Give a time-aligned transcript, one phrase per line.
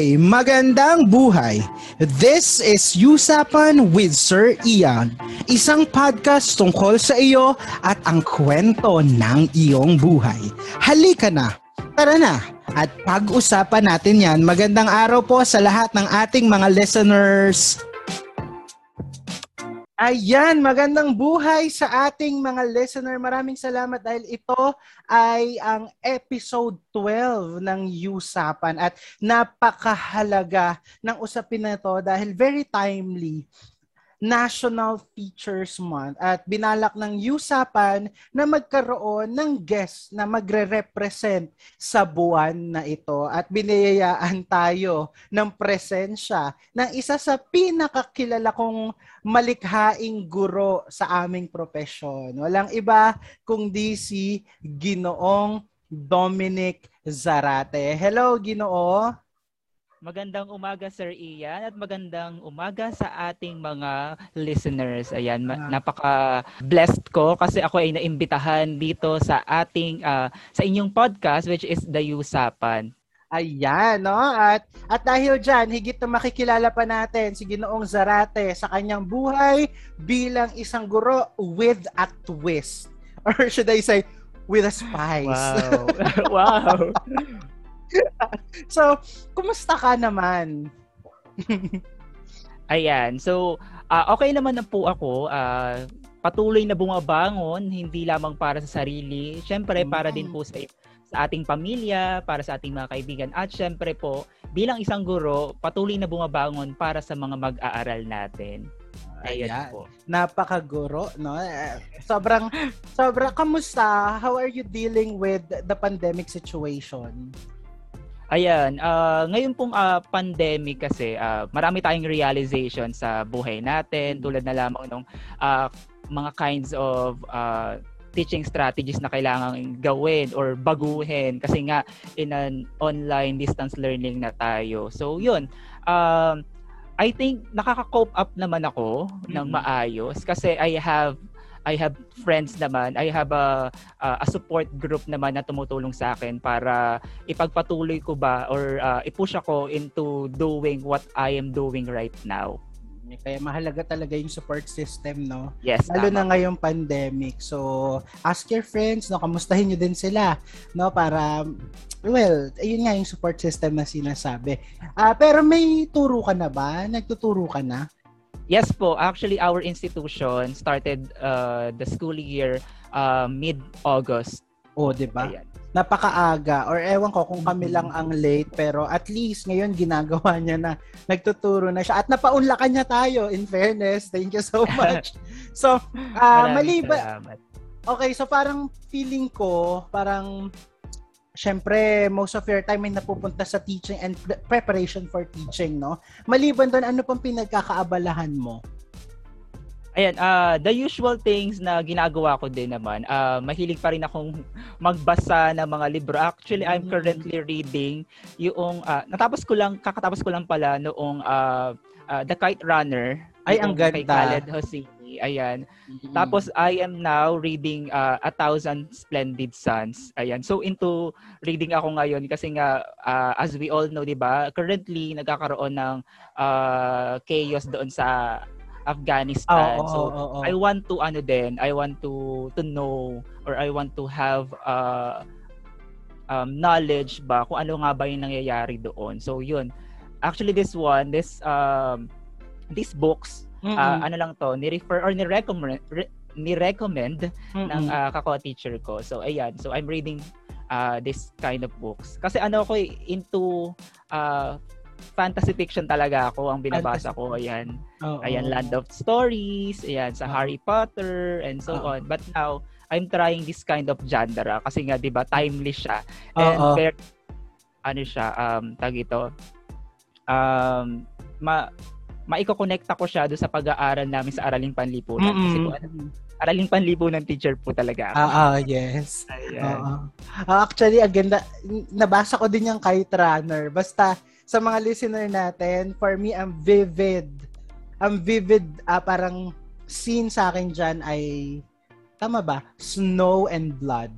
[0.00, 1.60] Okay, magandang buhay.
[2.00, 5.12] This is Usapan with Sir Ian,
[5.44, 7.52] isang podcast tungkol sa iyo
[7.84, 10.40] at ang kwento ng iyong buhay.
[10.80, 11.52] Halika na,
[12.00, 12.40] tara na,
[12.72, 14.40] at pag-usapan natin yan.
[14.40, 17.84] Magandang araw po sa lahat ng ating mga listeners.
[20.00, 23.20] Ayan, magandang buhay sa ating mga listener.
[23.20, 24.72] Maraming salamat dahil ito
[25.04, 33.44] ay ang episode 12 ng Usapan at napakahalaga ng usapin na ito dahil very timely
[34.20, 41.48] National Teachers Month at binalak ng Usapan na magkaroon ng guest na magre-represent
[41.80, 48.92] sa buwan na ito at biniyayaan tayo ng presensya ng isa sa pinakakilala kong
[49.24, 52.36] malikhaing guro sa aming profesyon.
[52.36, 57.96] Walang iba kundi si Ginoong Dominic Zarate.
[57.96, 59.10] Hello, Ginoo.
[60.00, 65.12] Magandang umaga Sir Ian at magandang umaga sa ating mga listeners.
[65.12, 65.68] Ayan, ma- Ah.
[65.68, 71.84] napaka-blessed ko kasi ako ay naimbitahan dito sa ating uh, sa inyong podcast which is
[71.84, 72.96] The Usapan.
[73.28, 74.16] Ayan, no?
[74.16, 79.68] At, at dahil dyan, higit na makikilala pa natin si Ginoong Zarate sa kanyang buhay
[80.00, 82.88] bilang isang guro with a twist.
[83.28, 84.08] Or should I say,
[84.48, 85.28] with a spice.
[85.28, 85.84] Wow.
[86.40, 86.88] wow.
[88.74, 88.96] so,
[89.34, 90.70] kumusta ka naman?
[92.74, 93.18] Ayan.
[93.18, 93.58] So,
[93.90, 95.26] uh, okay naman na po ako.
[95.26, 95.90] Uh,
[96.22, 99.42] patuloy na bumabangon, hindi lamang para sa sarili.
[99.42, 100.60] Siyempre, para din po sa,
[101.10, 103.30] sa ating pamilya, para sa ating mga kaibigan.
[103.34, 108.70] At siyempre po, bilang isang guro, patuloy na bumabangon para sa mga mag-aaral natin.
[109.20, 109.68] Ayan Ayan.
[109.68, 109.84] po.
[110.08, 111.36] Napakaguro, no?
[112.00, 112.48] Sobrang,
[112.96, 114.16] sobrang, kamusta?
[114.16, 117.28] How are you dealing with the pandemic situation?
[118.30, 124.46] Ayan, ah, ngayon pong ah, pandemic kasi, ah, marami tayong realization sa buhay natin tulad
[124.46, 125.02] na lamang ng
[126.10, 127.74] mga kinds of ah,
[128.14, 131.82] teaching strategies na kailangan gawin or baguhin kasi nga
[132.18, 134.90] in an online distance learning na tayo.
[134.94, 135.50] So yun,
[135.90, 136.46] um,
[137.00, 139.54] I think nakaka-cope up naman ako ng Mhm.
[139.58, 141.18] maayos kasi I have
[141.64, 143.68] I have friends naman, I have a
[144.00, 146.98] a support group naman na tumutulong sa akin para
[147.28, 152.58] ipagpatuloy ko ba or uh, i-push ako into doing what I am doing right now.
[153.10, 155.50] Kaya mahalaga talaga yung support system, no?
[155.66, 156.30] Yes, Lalo na tama.
[156.30, 157.42] ngayong pandemic.
[157.42, 159.18] So, ask your friends, no?
[159.18, 160.38] Kamustahin nyo din sila,
[160.78, 160.94] no?
[160.94, 161.42] Para,
[162.06, 164.62] well, ayun nga yung support system na sinasabi.
[164.94, 166.86] Ah, pero may turo ka na ba?
[166.86, 167.90] Nagtuturo ka na?
[168.50, 172.58] Yes po, actually our institution started uh, the school year
[172.90, 174.42] uh, mid-August.
[174.74, 175.30] O, di ba?
[175.70, 176.66] Napakaaga.
[176.66, 180.72] Or ewan ko kung kami lang ang late, pero at least ngayon ginagawa niya na
[181.06, 182.02] nagtuturo na siya.
[182.02, 184.10] At napaunlakan niya tayo, in fairness.
[184.10, 185.14] Thank you so much.
[185.54, 185.78] so,
[186.18, 187.38] ah Maraming maliban.
[187.86, 190.50] Okay, so parang feeling ko, parang
[191.40, 195.96] syempre, most of your time ay napupunta sa teaching and pre- preparation for teaching, no?
[196.28, 198.60] Maliban doon, ano pang pinagkakaabalahan mo?
[199.96, 204.38] Ayan, uh, the usual things na ginagawa ko din naman, uh, mahilig pa rin akong
[204.78, 206.14] magbasa ng mga libro.
[206.20, 206.92] Actually, I'm Mm.
[206.92, 207.94] currently reading
[208.36, 211.72] yung, uh, natapos ko lang, kakatapos ko lang pala noong uh,
[212.06, 213.18] uh, The Kite Runner.
[213.48, 214.14] Ay, ang yung Kay ganda.
[214.14, 214.99] Khaled Hosseini.
[215.20, 215.68] Ayan.
[216.10, 220.10] Tapos I am now reading uh, A Thousand Splendid Suns.
[220.16, 220.40] Ayan.
[220.42, 221.12] So into
[221.44, 224.48] reading ako ngayon kasi nga uh, as we all know, 'di ba?
[224.50, 225.96] Currently nagkakaroon ng
[226.36, 228.40] uh, chaos doon sa
[228.88, 229.76] Afghanistan.
[229.80, 230.40] Oo, so oo, oo.
[230.42, 234.50] I want to ano din, I want to to know or I want to have
[234.64, 235.22] uh,
[236.30, 239.20] um, knowledge ba kung ano nga ba yung nangyayari doon.
[239.20, 239.68] So yun.
[240.20, 242.08] Actually this one, this um
[242.70, 243.76] these books Mm-mm.
[243.76, 246.08] Ah, ano lang to, ni-refer or ni-recommend re,
[246.38, 247.68] ni-recommend Mm-mm.
[247.68, 249.04] ng uh, kako-teacher ko.
[249.04, 250.22] So ayan, so I'm reading
[250.72, 252.16] uh, this kind of books.
[252.22, 253.74] Kasi ano ako eh, into
[254.08, 254.56] uh,
[255.16, 257.34] fantasy fiction talaga ako ang binabasa ko.
[257.36, 257.76] Ayan.
[258.04, 258.20] Oo.
[258.24, 260.32] Ayan, Land of Stories, ayan, sa Oo.
[260.32, 261.96] Harry Potter, and so Oo.
[261.96, 262.04] on.
[262.08, 266.04] But now, I'm trying this kind of genre kasi nga, di ba, timely siya.
[266.36, 266.76] And Oo.
[266.76, 266.96] very,
[267.84, 269.32] ano siya, um, tag ito,
[270.28, 271.08] um,
[271.40, 271.72] ma,
[272.28, 275.32] maiko-connecta ko siya doon sa pag-aaral namin sa Araling Panlipunan.
[275.32, 275.64] Kasi Mm-mm.
[275.66, 275.86] kung ano,
[276.40, 278.16] Araling Panlipunan teacher po talaga ako.
[278.16, 279.28] Ah, ah, yes.
[279.28, 279.60] Ayan.
[279.60, 279.92] Oo.
[280.48, 281.44] Ah, actually, ang ganda.
[281.92, 283.68] Nabasa ko din yung Kite Runner.
[283.68, 284.16] Basta,
[284.48, 287.28] sa mga listener natin, for me, ang vivid.
[288.00, 289.52] Ang vivid, ah, parang
[289.84, 291.22] scene sa akin dyan ay,
[292.16, 292.64] tama ba?
[292.80, 294.14] Snow and blood.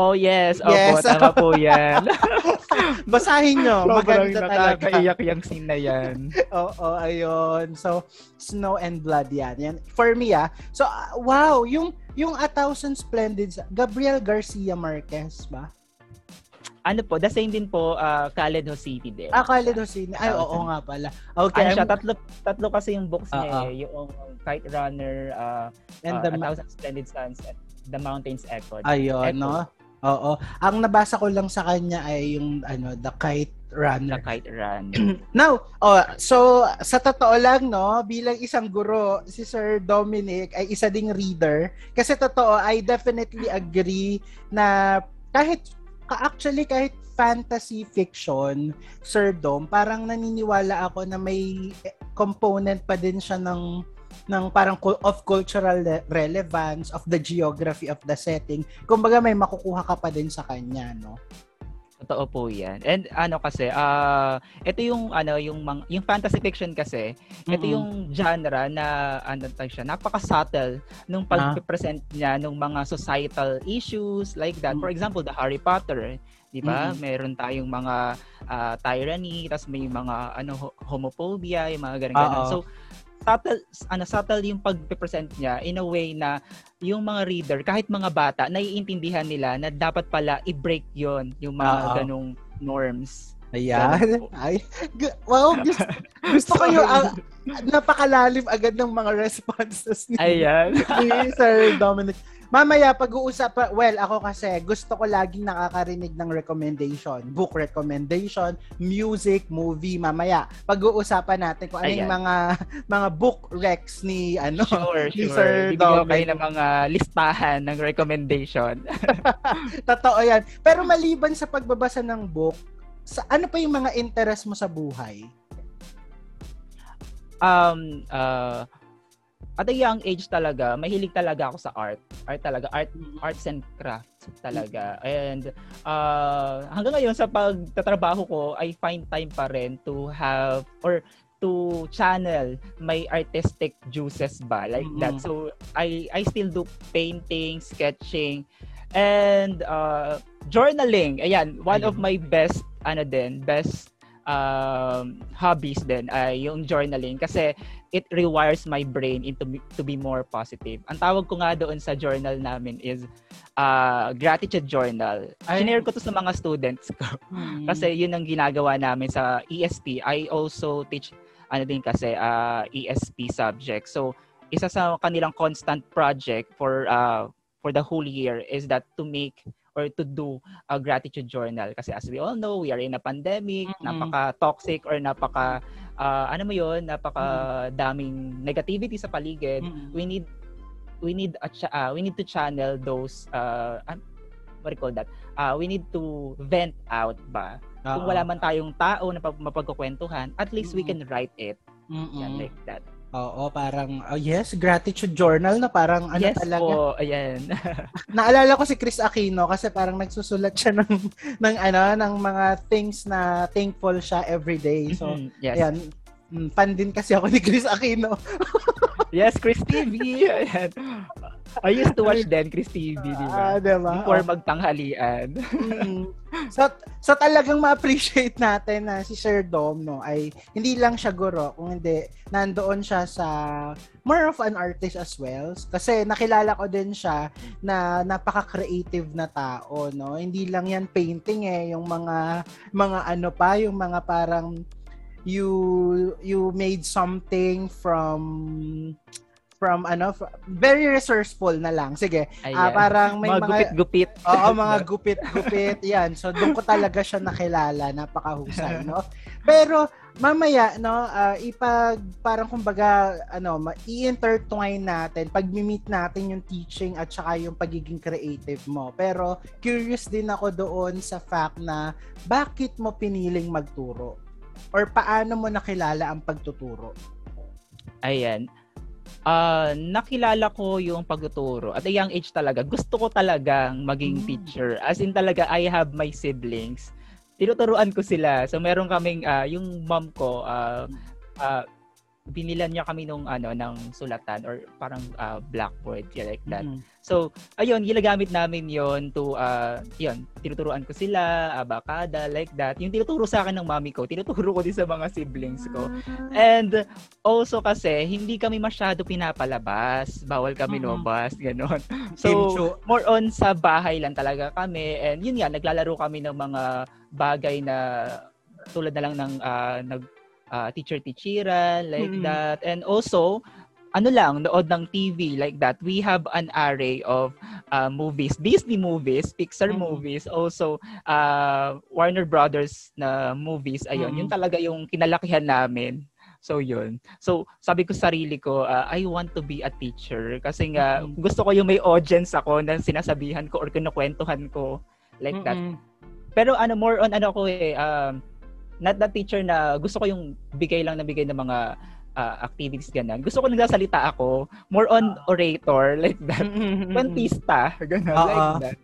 [0.00, 1.04] Oh yes, opo, Yes.
[1.04, 2.08] tama po yan.
[3.12, 3.84] Basahin nyo.
[3.84, 4.80] Maganda talaga.
[4.80, 6.32] nakakaiyak yung scene na yan.
[6.56, 7.76] Oo, ayun.
[7.76, 8.08] So,
[8.40, 9.60] Snow and Blood yan.
[9.60, 9.76] yan.
[9.92, 10.48] For me, ah.
[10.72, 15.68] So, ah, wow, yung yung A Thousand Splendids, Gabriel Garcia Marquez ba?
[16.80, 19.28] Ano po, the same din po, uh, Khaled City din.
[19.28, 20.16] Ah, Khaled Hosseini.
[20.16, 21.12] Ay, oo nga pala.
[21.36, 21.60] Okay.
[21.60, 23.64] Ano siya, tatlo, tatlo kasi yung books niya Oo.
[23.68, 23.72] eh.
[23.84, 24.08] Yung
[24.40, 25.68] Kite Runner, uh,
[26.00, 27.52] and uh, the, A Thousand Splendid Suns, at
[27.92, 28.80] The Mountains Echo.
[28.80, 29.36] ayun, Echo.
[29.36, 29.68] no?
[30.00, 30.40] Oo.
[30.64, 34.18] Ang nabasa ko lang sa kanya ay yung ano, The Kite The Runner.
[34.18, 34.98] Kite Runner.
[35.38, 40.90] Now, oh, so sa totoo lang no, bilang isang guro, si Sir Dominic ay isa
[40.90, 44.18] ding reader kasi totoo I definitely agree
[44.50, 44.98] na
[45.30, 45.62] kahit
[46.10, 48.72] ka- actually kahit fantasy fiction,
[49.04, 51.70] Sir Dom, parang naniniwala ako na may
[52.16, 53.84] component pa din siya ng
[54.30, 58.62] ng parang of cultural le- relevance of the geography of the setting.
[58.86, 61.18] Kumbaga may makukuha ka pa din sa kanya, no?
[62.00, 62.80] Totoo po 'yan.
[62.80, 67.12] And ano kasi, ah ito yung ano yung mang, yung fantasy fiction kasi,
[67.44, 67.74] ito Mm-mm.
[67.76, 71.52] yung genre na ano tawag siya, napaka-subtle nung Ah.
[71.52, 74.78] pag-present niya ng mga societal issues like that.
[74.78, 74.80] Mm.
[74.80, 76.16] For example, the Harry Potter,
[76.50, 76.88] 'di ba?
[76.88, 77.04] Mm-mm.
[77.04, 78.16] Meron tayong mga
[78.48, 82.24] ah, tyranny, tas may mga ano ho- homophobia, yung mga ganun Oo.
[82.24, 82.46] ganun.
[82.48, 82.58] So
[83.20, 83.60] subtle
[83.92, 86.40] ano subtle yung pag-present niya in a way na
[86.80, 91.76] yung mga reader kahit mga bata naiintindihan nila na dapat pala i-break yon yung mga
[91.76, 91.94] Oo.
[92.00, 92.28] ganong
[92.60, 93.36] norms.
[93.50, 94.30] Ayan.
[94.30, 94.62] Ay,
[95.26, 95.82] wow, gusto,
[96.22, 97.10] gusto ko yung ah,
[97.66, 100.78] napakalalim agad ng mga responses ni, Ayan.
[100.78, 102.14] ni Sir Dominic.
[102.50, 107.22] Mamaya, pag-uusap, well, ako kasi gusto ko laging nakakarinig ng recommendation.
[107.30, 110.50] Book recommendation, music, movie, mamaya.
[110.66, 112.34] Pag-uusapan natin kung ano yung mga
[112.98, 114.66] mga book recs ni ano.
[114.66, 115.34] Sure, ni sure.
[115.38, 118.82] Sir ko kayo ng mga listahan ng recommendation.
[119.90, 120.42] Totoo yan.
[120.66, 122.58] Pero maliban sa pagbabasa ng book,
[123.06, 125.22] sa ano pa yung mga interest mo sa buhay?
[127.40, 128.64] um, uh,
[129.60, 132.00] at a young age talaga, mahilig talaga ako sa art.
[132.24, 132.88] Art talaga, art
[133.20, 134.96] arts and crafts talaga.
[135.04, 135.52] And
[135.84, 141.04] uh, hanggang ngayon sa pagtatrabaho ko, I find time pa rin to have or
[141.44, 145.20] to channel my artistic juices ba like that.
[145.20, 145.24] Mhm.
[145.24, 146.64] So I I still do
[146.96, 148.48] painting, sketching
[148.96, 151.20] and uh, journaling.
[151.20, 152.04] Ayan, one of Ayun.
[152.08, 153.92] my best ano din, best
[154.24, 157.52] um, hobbies din ay yung journaling kasi
[157.90, 160.78] it rewires my brain into to be more positive.
[160.86, 163.02] Ang tawag ko nga doon sa journal namin is
[163.58, 165.26] uh, gratitude journal.
[165.50, 165.62] Ay.
[165.62, 167.66] Sinare ko to sa mga students ko Hmm.
[167.66, 170.02] kasi yun ang ginagawa namin sa ESP.
[170.06, 171.10] I also teach
[171.50, 173.90] ano din kasi uh, ESP subject.
[173.90, 174.14] So
[174.54, 177.26] isa sa kanilang constant project for uh,
[177.58, 179.42] for the whole year is that to make
[179.74, 183.02] or to do a gratitude journal kasi as we all know we are in a
[183.02, 183.84] pandemic Mm-mm.
[183.86, 185.62] napaka toxic or napaka
[185.94, 187.22] uh, ano mo yun napaka
[187.74, 189.94] daming negativity sa paligid Mm-mm.
[189.94, 190.26] we need
[191.00, 193.78] we need a cha- uh, we need to channel those uh
[194.60, 195.08] what do you call that
[195.40, 198.10] uh, we need to vent out ba kung Oo.
[198.12, 201.00] wala man tayong tao na pag- mapagkukwentuhan at least we Mm-mm.
[201.00, 201.56] can write it
[201.88, 202.20] Mm-mm.
[202.20, 206.62] yan like that Oo, parang, oh yes, gratitude journal na parang ano yes talaga.
[206.62, 207.42] po ayan
[208.14, 210.90] Naalala ko si Chris Aquino kasi parang nagsusulat siya ng,
[211.42, 214.94] ng ano, ng mga things na thankful siya every day.
[214.94, 215.74] So, Mhm, yes ayan,
[216.30, 218.14] mm, fan din kasi ako ni Chris Aquino.
[219.10, 220.70] yes Chris TV ayan
[221.66, 223.92] I used to watch then Chris TV di Ah, ba diba?
[224.00, 226.14] before magtanghalian Mm.
[226.54, 226.70] So,
[227.02, 231.74] so talagang ma-appreciate natin na si Sir Dom, no, ay hindi lang siya guro, kung
[231.74, 233.26] hindi, nandoon siya sa
[234.06, 235.50] more of an artist as well.
[235.74, 240.14] Kasi nakilala ko din siya na napaka-creative na tao, no.
[240.14, 244.54] Hindi lang yan painting eh, yung mga, mga ano pa, yung mga parang
[245.24, 245.50] you
[246.24, 248.20] you made something from
[249.60, 250.16] from ano
[250.48, 255.78] very resourceful na lang sige ayan ah, parang may mga mga gupit-gupit Oo, mga gupit-gupit.
[255.92, 256.12] Yan.
[256.12, 257.88] So, doon ko talaga siya nakilala.
[257.92, 259.00] Napakahusay, no?
[259.48, 259.88] Pero,
[260.20, 267.08] mamaya, no, ah, ipag, parang kumbaga, ano, ma- i-intertwine natin, pag-meet natin yung teaching at
[267.08, 268.92] saka yung pagiging creative mo.
[268.92, 271.96] Pero, curious din ako doon sa fact na,
[272.28, 274.29] bakit mo piniling magturo?
[274.70, 276.92] Or paano mo nakilala ang pagtuturo?
[278.04, 278.46] Ayan.
[279.26, 282.64] Ah, nakilala ko yung pagtuturo at a young age talaga.
[282.64, 284.26] Gusto ko talagang maging Mm.
[284.26, 284.70] teacher.
[284.80, 286.92] As in talaga I have my siblings.
[287.36, 288.44] Tinuturuan ko sila.
[288.48, 290.88] So meron kaming ah, yung mom ko ah,
[291.36, 291.64] ah,
[292.30, 296.62] binilan niya kami nung ano ng sulatan or parang uh, blackboard yeah, like that.
[296.62, 296.80] Mm-hmm.
[297.00, 302.76] So, ayun, ginagamit namin 'yon to uh, 'yon, tinuturuan ko sila, abakada, like that.
[302.78, 305.88] Yung tinuturo sa akin ng mami ko, tinuturo ko din sa mga siblings ko.
[306.30, 306.60] Ah.
[306.60, 306.84] And
[307.24, 310.86] also kasi hindi kami masyado pinapalabas, bawal kami Mm-hmm.
[310.86, 311.32] lumabas.
[311.36, 311.72] Kimcho.
[312.16, 312.28] So,
[312.84, 316.62] more on sa bahay lang talaga kami and yun nga naglalaro kami ng mga
[317.16, 317.76] bagay na
[318.70, 320.04] tulad na lang ng ah, nag
[320.50, 322.22] ah, teacher-teacheran like Mm.
[322.22, 323.40] that and also
[323.90, 327.34] ano lang nood ng TV like that we have an array of
[327.74, 329.82] uh, movies Disney movies Pixar Mm.
[329.82, 330.78] movies also
[331.10, 334.18] uh, Warner Brothers na movies ayun Mm.
[334.22, 336.06] yun talaga yung kinalakihan namin
[336.40, 336.96] So yun.
[337.20, 341.04] So sabi ko sa sarili ko, uh, I want to be a teacher kasi nga
[341.04, 341.20] Mm.
[341.20, 344.80] gusto ko yung may audience ako na sinasabihan ko or kinukwentuhan ko
[345.20, 345.60] like that.
[345.60, 345.76] Mm-mm.
[346.32, 348.24] Pero ano more on ano ko eh um,
[348.80, 351.58] not the teacher na gusto ko yung bigay lang na bigay ng mga
[352.16, 353.22] uh, activities ganun.
[353.22, 356.44] Gusto ko nagsasalita ako, more on orator like that.
[356.94, 358.26] Kwentista, ganun Oo.
[358.26, 358.78] like that.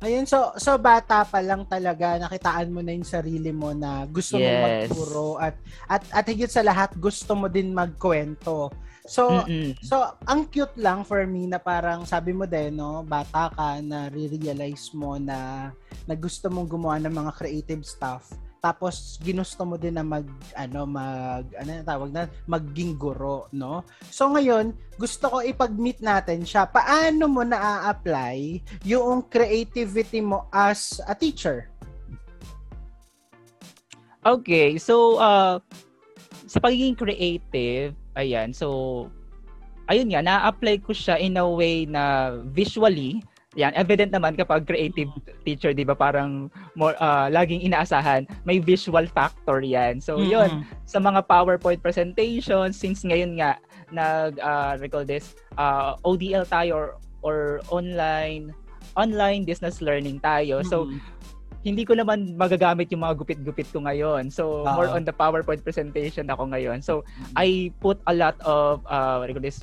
[0.00, 4.40] Ayun, so so bata pa lang talaga nakitaan mo na yung sarili mo na gusto
[4.40, 4.88] mo Yes.
[4.88, 5.52] magturo at
[5.84, 8.72] at at higit sa lahat gusto mo din magkwento.
[9.04, 9.76] So Mm-mm.
[9.84, 14.08] so ang cute lang for me na parang sabi mo din no, bata ka na
[14.08, 15.68] realize mo na
[16.08, 18.32] na gusto mong gumawa ng mga creative stuff.
[18.60, 23.88] Tapos ginusto mo din na mag ano mag ano tawag na maging guro, no?
[24.12, 26.68] So ngayon, gusto ko ipag-meet natin siya.
[26.68, 31.72] Paano mo na-apply yung creativity mo as a teacher?
[34.20, 35.56] Okay, so uh,
[36.44, 39.08] sa pagiging creative, ayan, so
[39.88, 43.24] ayun nga, na-apply ko siya in a way na visually,
[43.58, 45.10] yan, evident naman kapag creative
[45.42, 46.46] teacher, di ba, parang
[46.78, 49.98] more, uh, laging inaasahan, may visual factor yan.
[49.98, 53.58] So, yun, sa mga PowerPoint presentations, since ngayon nga,
[53.90, 56.88] nag, uh, recall this, uh, ODL tayo or,
[57.26, 57.38] or
[57.74, 58.54] online,
[58.94, 60.62] online business learning tayo.
[60.62, 60.98] So, Mhm.
[61.66, 64.30] hindi ko naman magagamit yung mga gupit-gupit ko ngayon.
[64.30, 64.70] So, Oo.
[64.78, 66.86] more on the PowerPoint presentation ako ngayon.
[66.86, 67.02] So,
[67.34, 69.58] I put a lot of, uh, what do you call this,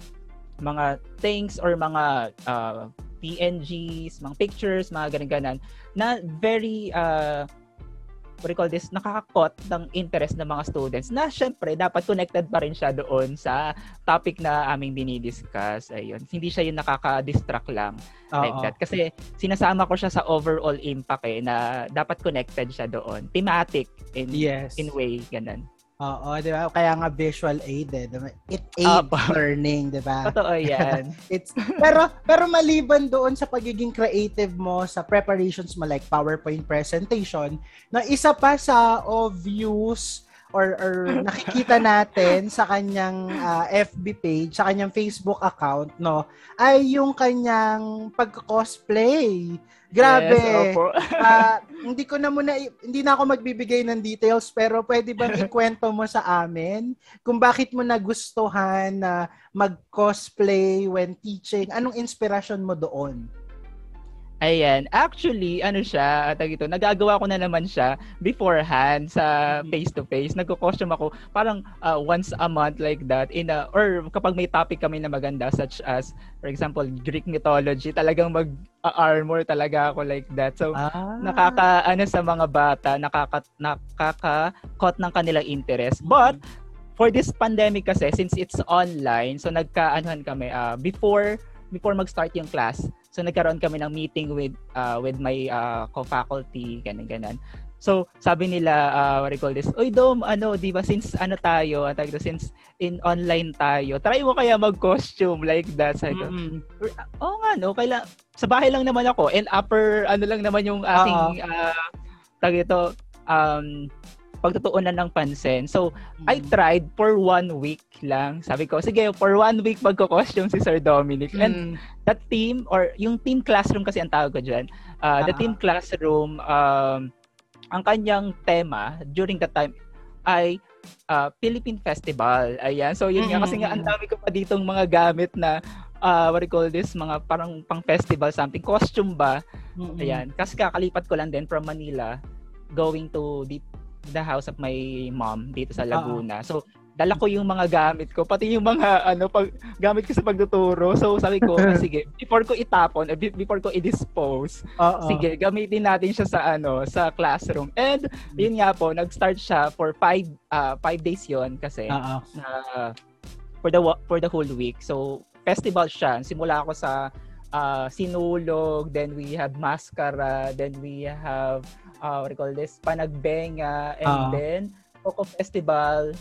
[0.60, 2.92] mga things or mga uh,
[3.22, 5.58] PNGs, mga pictures, mga ganun-ganan,
[5.94, 7.46] na very, uh,
[8.38, 12.46] what do you call this, nakakakot ng interest ng mga students na syempre dapat connected
[12.54, 13.74] pa rin siya doon sa
[14.06, 15.90] topic na aming dinidiscuss.
[15.90, 16.22] Ayun.
[16.30, 17.98] Hindi siya yung nakaka-distract lang
[18.30, 18.62] like Oo.
[18.62, 18.76] that.
[18.78, 19.10] Kasi
[19.42, 23.26] sinasama ko siya sa overall impact eh, na dapat connected siya doon.
[23.34, 24.78] Thematic in, Yes.
[24.78, 25.66] in way, ganun.
[25.98, 26.70] Oo, di ba?
[26.70, 28.06] Kaya nga visual aid eh.
[28.54, 29.18] It aids Apo.
[29.34, 30.30] learning, di ba?
[30.30, 31.10] Totoo yan.
[31.26, 37.58] It's pero pero maliban doon sa pagiging creative mo sa preparations mo like PowerPoint presentation,
[37.90, 40.27] na isa pa sa obvious
[40.58, 40.94] or or
[41.30, 46.26] nakikita natin sa kanyang ah, FB page, sa kanyang Facebook account, no,
[46.58, 49.54] ay yung kanyang pag-cosplay.
[49.88, 50.36] Grabe.
[50.36, 50.92] Yes, opo.
[51.28, 55.88] Ah, hindi ko na muna hindi na ako magbibigay ng details pero pwede bang ikwento
[55.96, 56.92] mo sa amin
[57.24, 61.72] kung bakit mo nagustuhan na mag-cosplay when teaching?
[61.72, 63.32] Anong inspirasyon mo doon?
[64.38, 64.86] Ayan.
[64.94, 69.26] Actually, ano siya, tag ito, nagagawa ko na naman siya beforehand sa
[69.66, 69.74] Mhm.
[69.74, 70.38] face-to-face.
[70.38, 74.78] Nagko-costume ako parang uh, once a month like that in a, or kapag may topic
[74.78, 80.54] kami na maganda such as for example Greek mythology, talagang mag-armor talaga ako like that.
[80.54, 81.18] So Ah.
[81.18, 86.06] nakaka ano sa mga bata, nakaka nakaka-caught ng kanilang interest.
[86.06, 86.38] But
[86.94, 91.42] for this pandemic kasi since it's online, so nagka-anuhan kami uh, before
[91.74, 92.86] before mag-start yung class.
[93.18, 97.42] So nagkaroon kami ng meeting with uh, with my uh, co-faculty ganun ganan.
[97.82, 99.74] So sabi nila uh, what do you call this?
[99.74, 104.38] Oy Dom, ano, 'di ba since ano tayo, dito, since in online tayo, try mo
[104.38, 105.98] kaya mag-costume like that.
[105.98, 106.62] Sabi ko, Mm-mm.
[107.26, 107.74] Oo nga, no?
[107.74, 108.06] Kaila,
[108.38, 109.34] sa bahay lang naman ako.
[109.34, 111.74] And upper, ano lang naman yung aking, uh,
[112.38, 112.94] tag ito,
[113.26, 113.90] um,
[114.40, 115.66] pagtutuunan ng pansin.
[115.66, 115.92] So,
[116.30, 118.46] I tried for one week lang.
[118.46, 121.34] Sabi ko, sige, for one week magko-costume si Sir Dominic.
[121.38, 121.72] And Mm.
[122.06, 124.70] that team, or yung team classroom kasi ang tawag ko dyan,
[125.02, 125.40] uh, the Ah.
[125.40, 127.10] team classroom, um,
[127.68, 129.74] ang kanyang tema during that time
[130.24, 130.62] ay
[131.12, 132.56] uh, Philippine Festival.
[132.64, 132.96] Ayan.
[132.96, 133.44] So, yun nga.
[133.44, 135.60] Kasi nga, ang dami ko pa ditong mga gamit na
[136.00, 139.44] uh, what do you call this, mga parang pang festival something, costume ba?
[139.76, 140.00] Mm-mm.
[140.00, 140.32] Ayan.
[140.32, 142.22] Kasi kakalipat ko lang din from Manila
[142.76, 143.60] going to the,
[144.12, 144.74] the house of my
[145.12, 146.42] mom dito sa Laguna.
[146.44, 146.64] So,
[146.98, 150.98] dala ko yung mga gamit ko, pati yung mga ano pag gamit ko sa pagtuturo.
[150.98, 155.06] So sabi ko, ah, sige, before ko itapon, eh, before ko i-dispose, Uh-oh.
[155.06, 157.70] sige, gamitin natin siya sa ano, sa classroom.
[157.78, 162.18] And yun nga po, nag-start siya for five uh, five days yon kasi uh
[163.62, 164.82] for the for the whole week.
[164.82, 166.26] So festival siya.
[166.26, 167.14] Simula ako sa
[167.54, 171.62] uh, sinulog, then we have mascara, then we have
[172.02, 174.32] uh, what do you call this, panagbenga, and uh-huh.
[174.32, 174.60] then
[175.04, 176.12] Coco Festival,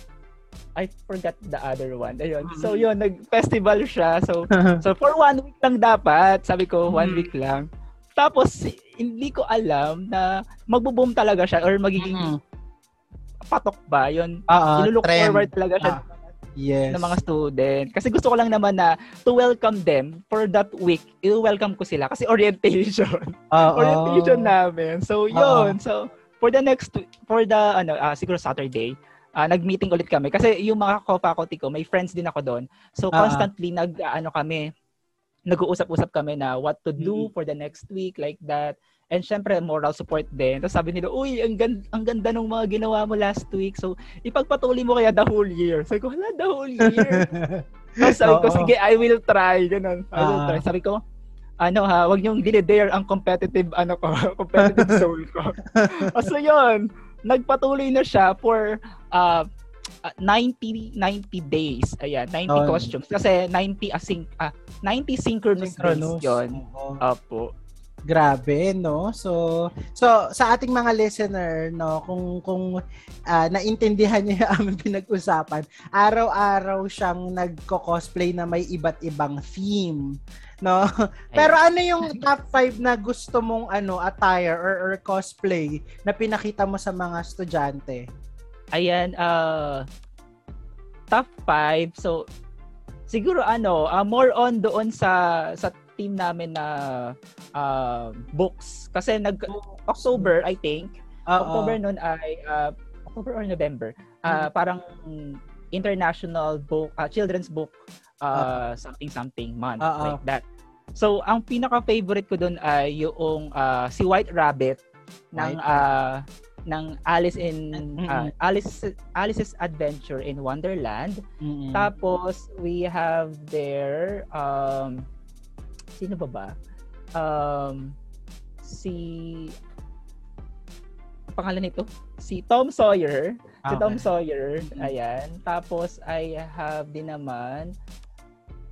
[0.76, 2.18] I forgot the other one.
[2.20, 2.48] Ayun.
[2.60, 2.82] So mm-hmm.
[2.82, 4.20] yun, nag-festival siya.
[4.24, 4.44] So
[4.84, 6.44] so for one week lang dapat.
[6.44, 7.18] Sabi ko, one mm-hmm.
[7.18, 7.68] week lang.
[8.16, 8.64] Tapos
[8.96, 13.48] hindi ko alam na magbo-boom talaga siya or magiging mm-hmm.
[13.48, 14.08] patok ba.
[14.08, 15.94] Yun, uh, uh, look forward talaga siya.
[16.00, 16.15] Uh,
[16.56, 16.90] yes.
[16.96, 17.86] ng mga student.
[17.92, 21.04] Kasi gusto ko lang naman na to welcome them for that week.
[21.20, 23.36] I-welcome ko sila kasi orientation.
[23.52, 23.76] Uh-oh.
[23.80, 25.04] orientation namin.
[25.04, 25.38] So, yun.
[25.38, 25.68] Uh-oh.
[25.78, 25.92] So,
[26.40, 26.90] for the next,
[27.28, 28.96] for the, ano, uh, siguro Saturday,
[29.36, 30.32] uh, nag-meeting ulit kami.
[30.32, 32.64] Kasi yung mga co-faculty ko, may friends din ako doon.
[32.96, 33.28] So, uh-huh.
[33.28, 34.72] constantly nag, uh, ano kami,
[35.46, 37.34] nag-uusap-usap kami na what to do mm-hmm.
[37.36, 38.74] for the next week, like that.
[39.06, 40.58] And syempre, moral support din.
[40.58, 43.78] Tapos sabi nila, uy, ang ganda, ang ganda ng mga ginawa mo last week.
[43.78, 43.94] So,
[44.26, 45.86] ipagpatuloy mo kaya the whole year.
[45.86, 47.10] Sabi ko, hala, the whole year.
[48.02, 49.70] Tapos sabi ko, sige, I will try.
[49.70, 50.02] Ganun.
[50.10, 50.58] I will uh, try.
[50.58, 50.98] Sabi ko,
[51.62, 54.10] ano ha, wag niyong dinedare ang competitive, ano ko,
[54.42, 55.54] competitive soul ko.
[56.18, 56.90] so, yun
[57.26, 58.78] nagpatuloy na siya for
[59.10, 59.42] uh,
[60.22, 61.94] 90 90 days.
[61.98, 62.66] Ayan, 90 oh.
[62.70, 66.22] costumes kasi 90 async uh, 90 synchronous, synchronous.
[66.22, 66.48] days 'yon.
[67.02, 67.50] Opo.
[68.06, 69.10] Grabe, no?
[69.10, 72.64] So, so sa ating mga listener, no, kung kung
[73.26, 80.22] uh, naintindihan niyo yung aming pinag-usapan, araw-araw siyang nagko-cosplay na may iba't ibang theme
[80.64, 80.88] no?
[81.36, 86.64] Pero ano yung top 5 na gusto mong ano attire or, or cosplay na pinakita
[86.64, 88.08] mo sa mga estudyante?
[88.72, 89.84] Ayan, uh,
[91.06, 91.92] top 5.
[92.00, 92.24] So
[93.06, 96.66] siguro ano, uh, more on doon sa sa team namin na
[97.56, 99.40] uh, books kasi nag
[99.88, 101.02] October I think.
[101.26, 101.42] Uh-oh.
[101.42, 102.70] October noon ay uh,
[103.08, 103.90] October or November.
[104.22, 104.78] Uh, parang
[105.74, 107.72] international book uh, children's book
[108.20, 110.14] uh, something something month Uh-oh.
[110.14, 110.42] like that.
[110.94, 114.78] So ang pinaka favorite ko doon ay yung uh, si White Rabbit
[115.34, 116.22] ng uh,
[116.66, 117.74] ng Alice in
[118.06, 121.22] uh, Alice Alice's Adventure in Wonderland.
[121.42, 121.74] Mm-hmm.
[121.74, 125.02] Tapos we have there um
[125.96, 126.48] sino ba ba?
[127.16, 127.90] Um
[128.60, 128.96] si
[131.36, 131.84] pangalan nito
[132.16, 134.80] si Tom Sawyer si ah, Tom Sawyer mm-hmm.
[134.80, 137.76] ayan tapos I have din naman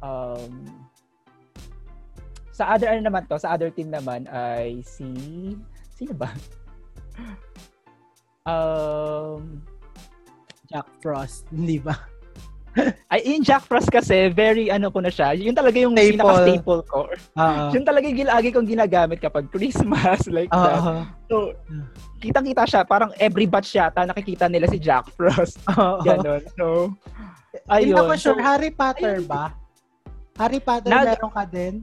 [0.00, 0.64] um,
[2.54, 5.10] sa other ano naman to, sa other team naman ay si
[5.92, 6.30] sino ba?
[8.50, 9.60] um
[10.70, 11.98] Jack Frost, hindi ba?
[13.12, 15.34] ay, yung Jack Frost kasi, very ano ko na siya.
[15.34, 16.10] Yun talaga yung staple.
[16.18, 17.00] pinaka-staple ko.
[17.38, 17.68] Uh-huh.
[17.74, 21.06] Yun talaga yung lagi kong ginagamit kapag Christmas, like uh-huh.
[21.06, 21.14] that.
[21.30, 21.54] So,
[22.18, 22.82] kitang-kita siya.
[22.82, 25.62] Parang every batch yata nakikita nila si Jack Frost.
[25.70, 26.02] Uh-huh.
[26.02, 26.42] Ganon.
[26.58, 26.90] So,
[27.70, 27.94] ayun.
[27.94, 29.30] Hindi ako sure, so, Harry Potter ayun.
[29.30, 29.54] ba?
[30.34, 31.74] Harry Potter nag, meron ka din?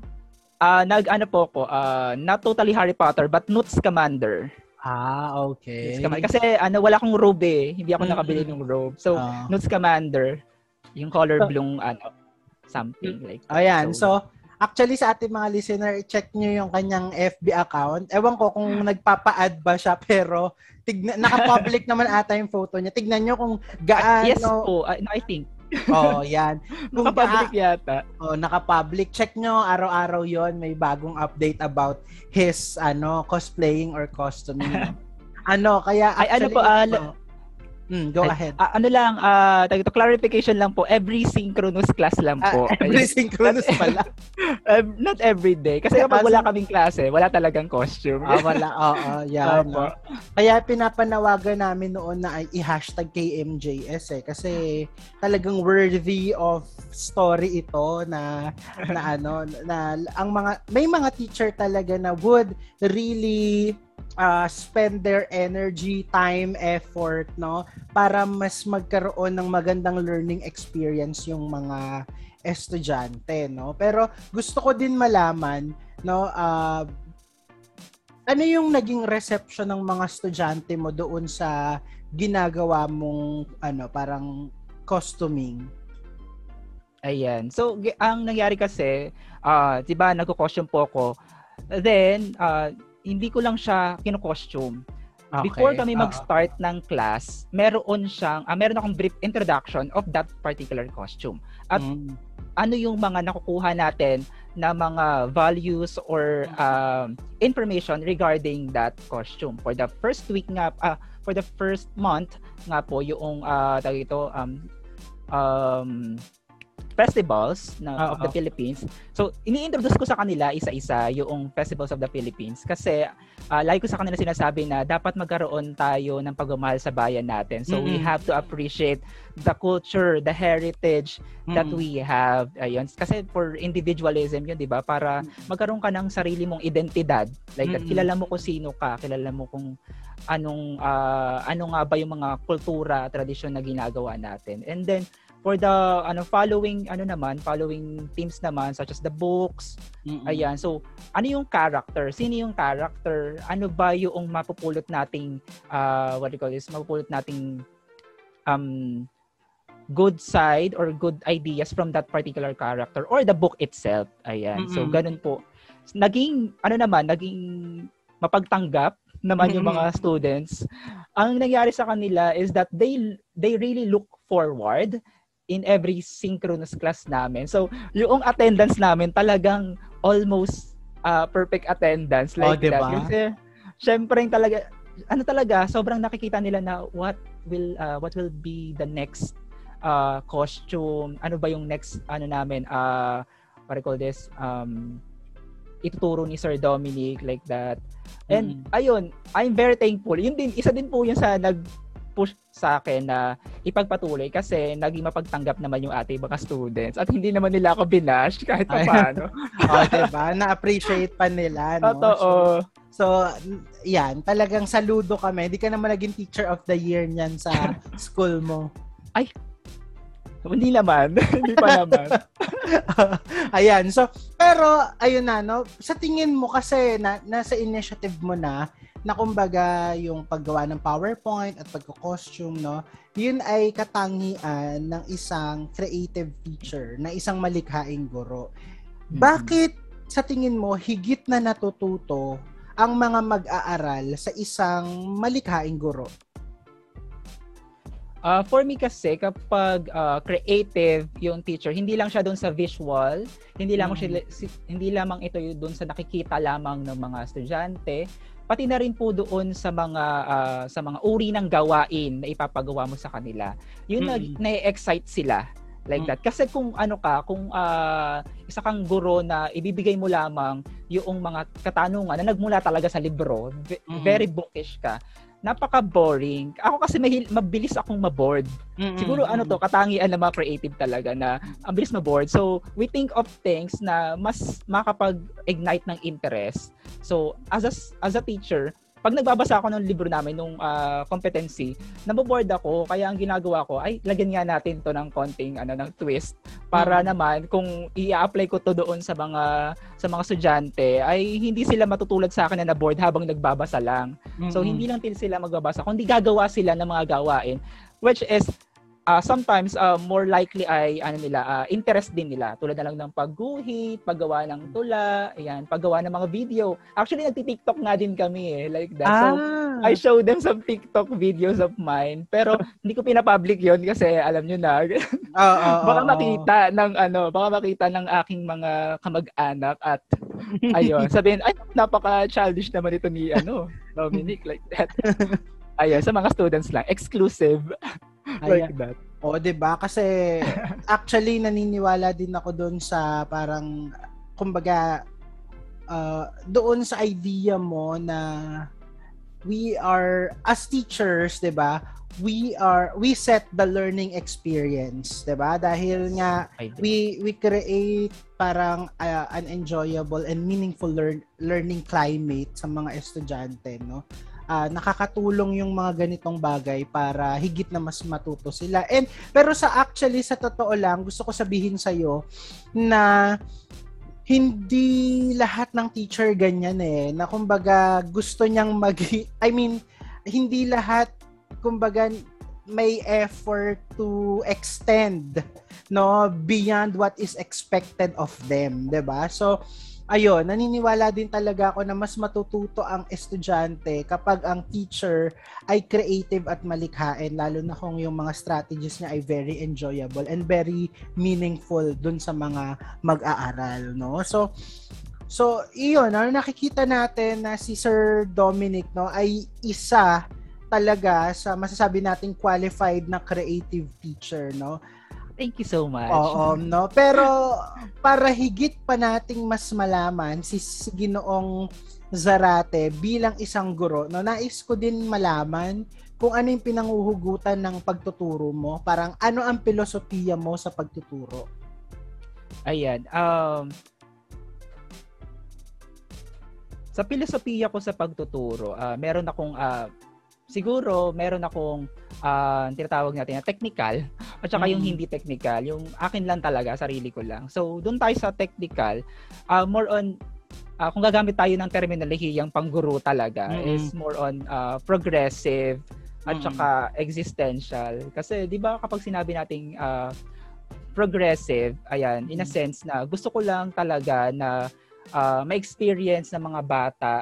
[0.60, 4.52] Uh, nag ano po ko, uh, not totally Harry Potter but Newt's Commander.
[4.84, 5.96] Ah, okay.
[5.96, 6.26] Newt's Commander.
[6.28, 7.68] Kasi ano wala akong robe eh.
[7.80, 9.00] Hindi ako nakabili ng robe.
[9.00, 9.48] So, uh.
[9.48, 10.44] Newt's Commander,
[10.96, 12.12] yung color blue ano
[12.68, 13.44] something like.
[13.52, 13.92] Ayan.
[13.92, 18.06] So, so Actually, sa ating mga listener, check nyo yung kanyang FB account.
[18.14, 20.54] Ewan ko kung nagpapa-add ba siya, pero
[20.86, 22.94] tigna, naka-public naman ata yung photo niya.
[22.94, 24.30] Tignan nyo kung gaano...
[24.30, 25.50] Yes po, uh, I think
[25.96, 26.60] oh, yan.
[26.92, 28.04] Kung naka-public yata.
[28.20, 29.08] Oh, naka-public.
[29.16, 34.92] Check nyo, araw-araw yon may bagong update about his ano cosplaying or costuming.
[35.48, 36.28] ano, kaya actually...
[36.28, 37.16] Ay, ano po, uh,
[37.92, 38.54] Mm, go Ay, ahead.
[38.56, 42.72] Uh, ano lang, uh, to clarification lang po, every synchronous class lang po.
[42.72, 44.08] Uh, every synchronous pala.
[44.72, 45.84] uh, not every day.
[45.84, 48.24] Kasi kapag wala kaming klase, wala talagang costume.
[48.24, 48.68] ah, wala.
[48.72, 49.68] Oo, oh, yan.
[49.68, 49.92] No?
[50.40, 54.22] Kaya pinapanawagan namin noon na i-hashtag KMJS eh.
[54.24, 54.52] Kasi
[55.20, 56.64] talagang worthy of
[56.96, 58.56] story ito na
[58.88, 63.76] na ano na ang mga may mga teacher talaga na would really
[64.18, 71.50] uh, spend their energy, time, effort, no, para mas magkaroon ng magandang learning experience yung
[71.50, 72.06] mga
[72.42, 73.74] estudyante, no.
[73.78, 75.74] Pero gusto ko din malaman,
[76.06, 76.84] no, uh,
[78.26, 81.82] ano yung naging reception ng mga estudyante mo doon sa
[82.14, 84.26] ginagawa mong ano, parang
[84.86, 85.64] costuming?
[87.02, 87.50] Ayan.
[87.50, 89.10] So, ang nangyari kasi,
[89.42, 91.06] uh, 'di ba, nagko-costume po ako.
[91.66, 92.70] Then, uh,
[93.02, 94.86] hindi ko lang siya kino-costume.
[95.32, 95.48] Okay.
[95.48, 96.66] Before kami mag-start uh-huh.
[96.68, 101.40] ng class, meron siyang, uh, meron akong brief introduction of that particular costume.
[101.72, 102.20] At mm.
[102.60, 104.28] ano yung mga nakukuha natin
[104.60, 109.56] na mga values or um, information regarding that costume.
[109.64, 112.36] For the first week nga, uh, for the first month
[112.68, 114.68] nga po yung uh, ito, um,
[115.32, 116.20] um,
[116.94, 118.14] festivals na, uh-huh.
[118.14, 118.86] of the Philippines.
[119.16, 123.08] So, ini-introduce ko sa kanila isa-isa yung festivals of the Philippines kasi
[123.50, 127.64] uh, lagi ko sa kanila sinasabi na dapat magkaroon tayo ng pagmamahal sa bayan natin.
[127.64, 127.90] So, mm-hmm.
[127.90, 129.02] we have to appreciate
[129.42, 131.56] the culture, the heritage mm-hmm.
[131.56, 132.52] that we have.
[132.60, 132.86] Ayun.
[132.92, 134.84] Kasi for individualism yun, di ba?
[134.84, 137.32] Para magkaroon ka ng sarili mong identidad.
[137.56, 137.88] Like, mm-hmm.
[137.88, 139.80] kilala mo kung sino ka, kilala mo kung
[140.30, 144.62] anong uh, ano nga ba yung mga kultura, tradisyon na ginagawa natin.
[144.70, 145.08] And then
[145.42, 145.76] for the
[146.06, 149.76] ano following ano naman following themes naman such as the books
[150.06, 150.30] mm-hmm.
[150.30, 150.56] ayan.
[150.56, 150.86] So
[151.18, 152.14] ano yung character?
[152.14, 153.42] Sino yung character?
[153.50, 155.42] Ano ba yung mapupulot nating
[155.74, 156.70] uh, what do you call this?
[156.70, 157.66] Mapupulot nating
[158.46, 159.10] um
[159.92, 164.06] good side or good ideas from that particular character or the book itself?
[164.30, 164.70] Ayan.
[164.70, 164.74] Mm-hmm.
[164.78, 165.42] so ganun po.
[165.98, 167.40] Naging ano naman naging
[168.22, 168.94] mapagtanggap
[169.26, 170.66] naman yung mga students.
[171.18, 175.02] Ang nangyari sa kanila is that they they really look forward
[175.50, 177.48] in every synchronous class namin.
[177.48, 182.78] So, yung attendance namin talagang almost uh, perfect attendance like oh, diba?
[182.78, 182.92] that.
[183.06, 183.22] Kasi
[183.82, 184.70] syempre talaga
[185.10, 187.18] ano talaga sobrang nakikita nila na what
[187.50, 189.34] will uh, what will be the next
[189.82, 193.26] uh, costume, ano ba yung next ano namin uh
[193.66, 195.02] what I call this um
[195.82, 197.82] ituturo ni Sir Dominic like that.
[198.30, 198.78] And mm.
[198.78, 200.18] ayun, I'm very thankful.
[200.18, 201.66] Yun din isa din po yung sa nag
[202.12, 207.32] push sa akin na ipagpatuloy kasi naging mapagtanggap naman yung ating mga students at hindi
[207.32, 209.32] naman nila ako binash kahit pa paano.
[209.72, 210.26] oh, diba?
[210.36, 211.96] Na-appreciate pa nila, no?
[211.96, 212.32] Totoo.
[212.92, 213.06] So, so,
[213.88, 215.48] yan, talagang saludo kami.
[215.48, 217.52] Hindi ka naman naging teacher of the year niyan sa
[217.98, 218.68] school mo.
[219.16, 219.32] Ay,
[220.44, 221.16] hindi naman.
[221.16, 222.08] hindi pa naman.
[223.58, 223.94] Ayan.
[223.94, 225.64] So, pero, ayun na, no?
[225.78, 228.68] Sa tingin mo kasi, na, nasa initiative mo na,
[229.02, 232.86] na kumbaga yung paggawa ng PowerPoint at pagko-costume, no,
[233.18, 238.54] yun ay katangian ng isang creative teacher, na isang malikhaing guro.
[238.54, 239.18] Mm-hmm.
[239.18, 239.72] Bakit
[240.06, 242.38] sa tingin mo higit na natututo
[242.78, 244.86] ang mga mag-aaral sa isang
[245.18, 246.06] malikhaing guro?
[248.22, 253.26] Uh, for me kasi kapag uh, creative yung teacher, hindi lang siya doon sa visual,
[253.58, 254.30] hindi lamang mm.
[254.30, 258.06] siya hindi lamang ito doon sa nakikita lamang ng mga estudyante,
[258.52, 262.84] pati na rin po doon sa mga uh, sa mga uri ng gawain na ipapagawa
[262.84, 263.56] mo sa kanila.
[263.88, 264.44] Yun mm-hmm.
[264.44, 265.48] na na-excite sila
[265.88, 266.20] like that.
[266.20, 270.62] Kasi kung ano ka, kung uh, isa kang guro na ibibigay mo lamang
[270.92, 274.04] yung mga katanungan na nagmula talaga sa libro, mm-hmm.
[274.04, 275.00] very bookish ka,
[275.42, 276.54] napaka-boring.
[276.62, 278.46] Ako kasi mahil, mabilis akong maboard.
[278.78, 278.98] Mm-hmm.
[279.02, 282.30] Siguro ano to, katangian ng mga creative talaga na ang bilis maboard.
[282.30, 286.74] So, we think of things na mas makapag-ignite ng interest.
[287.02, 287.74] So, as a,
[288.06, 291.74] as a teacher, pag nagbabasa ako ng libro namin nung uh, competency,
[292.06, 295.90] naboboard ako kaya ang ginagawa ko ay lagyan nga natin to ng konting ano ng
[295.98, 296.38] twist
[296.70, 297.10] para mm-hmm.
[297.10, 302.30] naman kung i-apply ko to doon sa mga sa mga estudyante ay hindi sila matutulad
[302.30, 304.14] sa akin na na-board habang nagbabasa lang.
[304.38, 304.54] Mm-hmm.
[304.54, 307.58] So hindi lang sila magbabasa kundi gagawa sila ng mga gawain
[308.06, 308.46] which is
[309.08, 312.98] uh, sometimes uh, more likely ay ano nila uh, interest din nila tulad na lang
[313.00, 316.78] ng pagguhit, paggawa ng tula, ayan, paggawa ng mga video.
[316.94, 319.10] Actually nagti-TikTok nga din kami eh, like that.
[319.10, 319.22] Ah.
[319.22, 319.30] So
[319.82, 324.46] I show them some TikTok videos of mine, pero hindi ko pina-public 'yon kasi alam
[324.46, 324.86] niyo na.
[325.42, 326.76] oh, oh, baka makita oh.
[326.78, 330.02] ng ano, baka makita ng aking mga kamag-anak at
[330.78, 334.90] ayun, sabihin ay napaka-childish naman ito ni ano, Dominic like that.
[335.82, 337.62] Ayun, sa mga students lang, exclusive.
[338.46, 338.96] like that.
[339.22, 339.78] O, 'di ba?
[339.78, 340.40] Kasi
[340.98, 343.94] actually naniniwala din ako doon sa parang
[344.34, 345.06] kumbaga
[345.86, 348.20] uh, doon sa idea mo na
[349.46, 351.82] we are as teachers, 'di ba?
[352.20, 355.56] We are we set the learning experience, 'di ba?
[355.62, 362.68] Dahil nga we we create parang uh, an enjoyable and meaningful learn, learning climate sa
[362.68, 364.04] mga estudyante, no?
[364.52, 368.84] Uh, nakakatulong yung mga ganitong bagay para higit na mas matuto sila.
[368.92, 372.28] And pero sa actually sa totoo lang, gusto ko sabihin sa iyo
[372.76, 373.36] na
[374.28, 377.16] hindi lahat ng teacher ganyan eh.
[377.16, 379.00] Na kumbaga gusto niyang mag
[379.46, 379.80] I mean,
[380.28, 381.08] hindi lahat
[381.64, 382.12] kumbaga
[382.68, 385.42] may effort to extend
[385.90, 389.26] no beyond what is expected of them, 'di ba?
[389.32, 389.64] So
[390.12, 395.32] ayun, naniniwala din talaga ako na mas matututo ang estudyante kapag ang teacher
[395.72, 400.44] ay creative at malikhain, lalo na kung yung mga strategies niya ay very enjoyable and
[400.44, 404.20] very meaningful dun sa mga mag-aaral, no?
[404.28, 404.52] So,
[405.32, 410.28] so iyon, ano, nakikita natin na si Sir Dominic, no, ay isa
[410.68, 414.84] talaga sa masasabi nating qualified na creative teacher, no?
[415.36, 416.12] Thank you so much.
[416.12, 416.88] Oo, no?
[416.92, 417.58] Pero
[418.04, 421.72] para higit pa nating mas malaman si, si Ginoong
[422.12, 425.88] Zarate bilang isang guro, no, nais ko din malaman
[426.20, 428.84] kung ano yung pinanguhugutan ng pagtuturo mo.
[428.86, 431.50] Parang ano ang filosofiya mo sa pagtuturo?
[432.68, 433.08] Ayan.
[433.10, 433.72] Um,
[436.92, 439.88] sa filosofiya ko sa pagtuturo, uh, meron akong uh,
[440.52, 441.88] siguro meron akong
[442.20, 444.04] uh, tinatawag natin na technical
[444.44, 444.72] at saka mm.
[444.76, 447.48] yung hindi technical, yung akin lang talaga, sarili ko lang.
[447.48, 449.00] So, doon tayo sa technical,
[449.48, 450.20] uh, more on
[450.76, 453.64] uh, kung gagamit tayo ng terminolohiyang pangguro talaga mm.
[453.64, 455.80] is more on uh, progressive
[456.28, 456.44] at mm.
[456.44, 458.12] saka existential.
[458.12, 460.12] Kasi 'di ba kapag sinabi nating uh,
[460.92, 462.52] progressive, ayan, in a mm.
[462.52, 464.68] sense na gusto ko lang talaga na
[465.16, 467.14] uh, ma-experience ng mga bata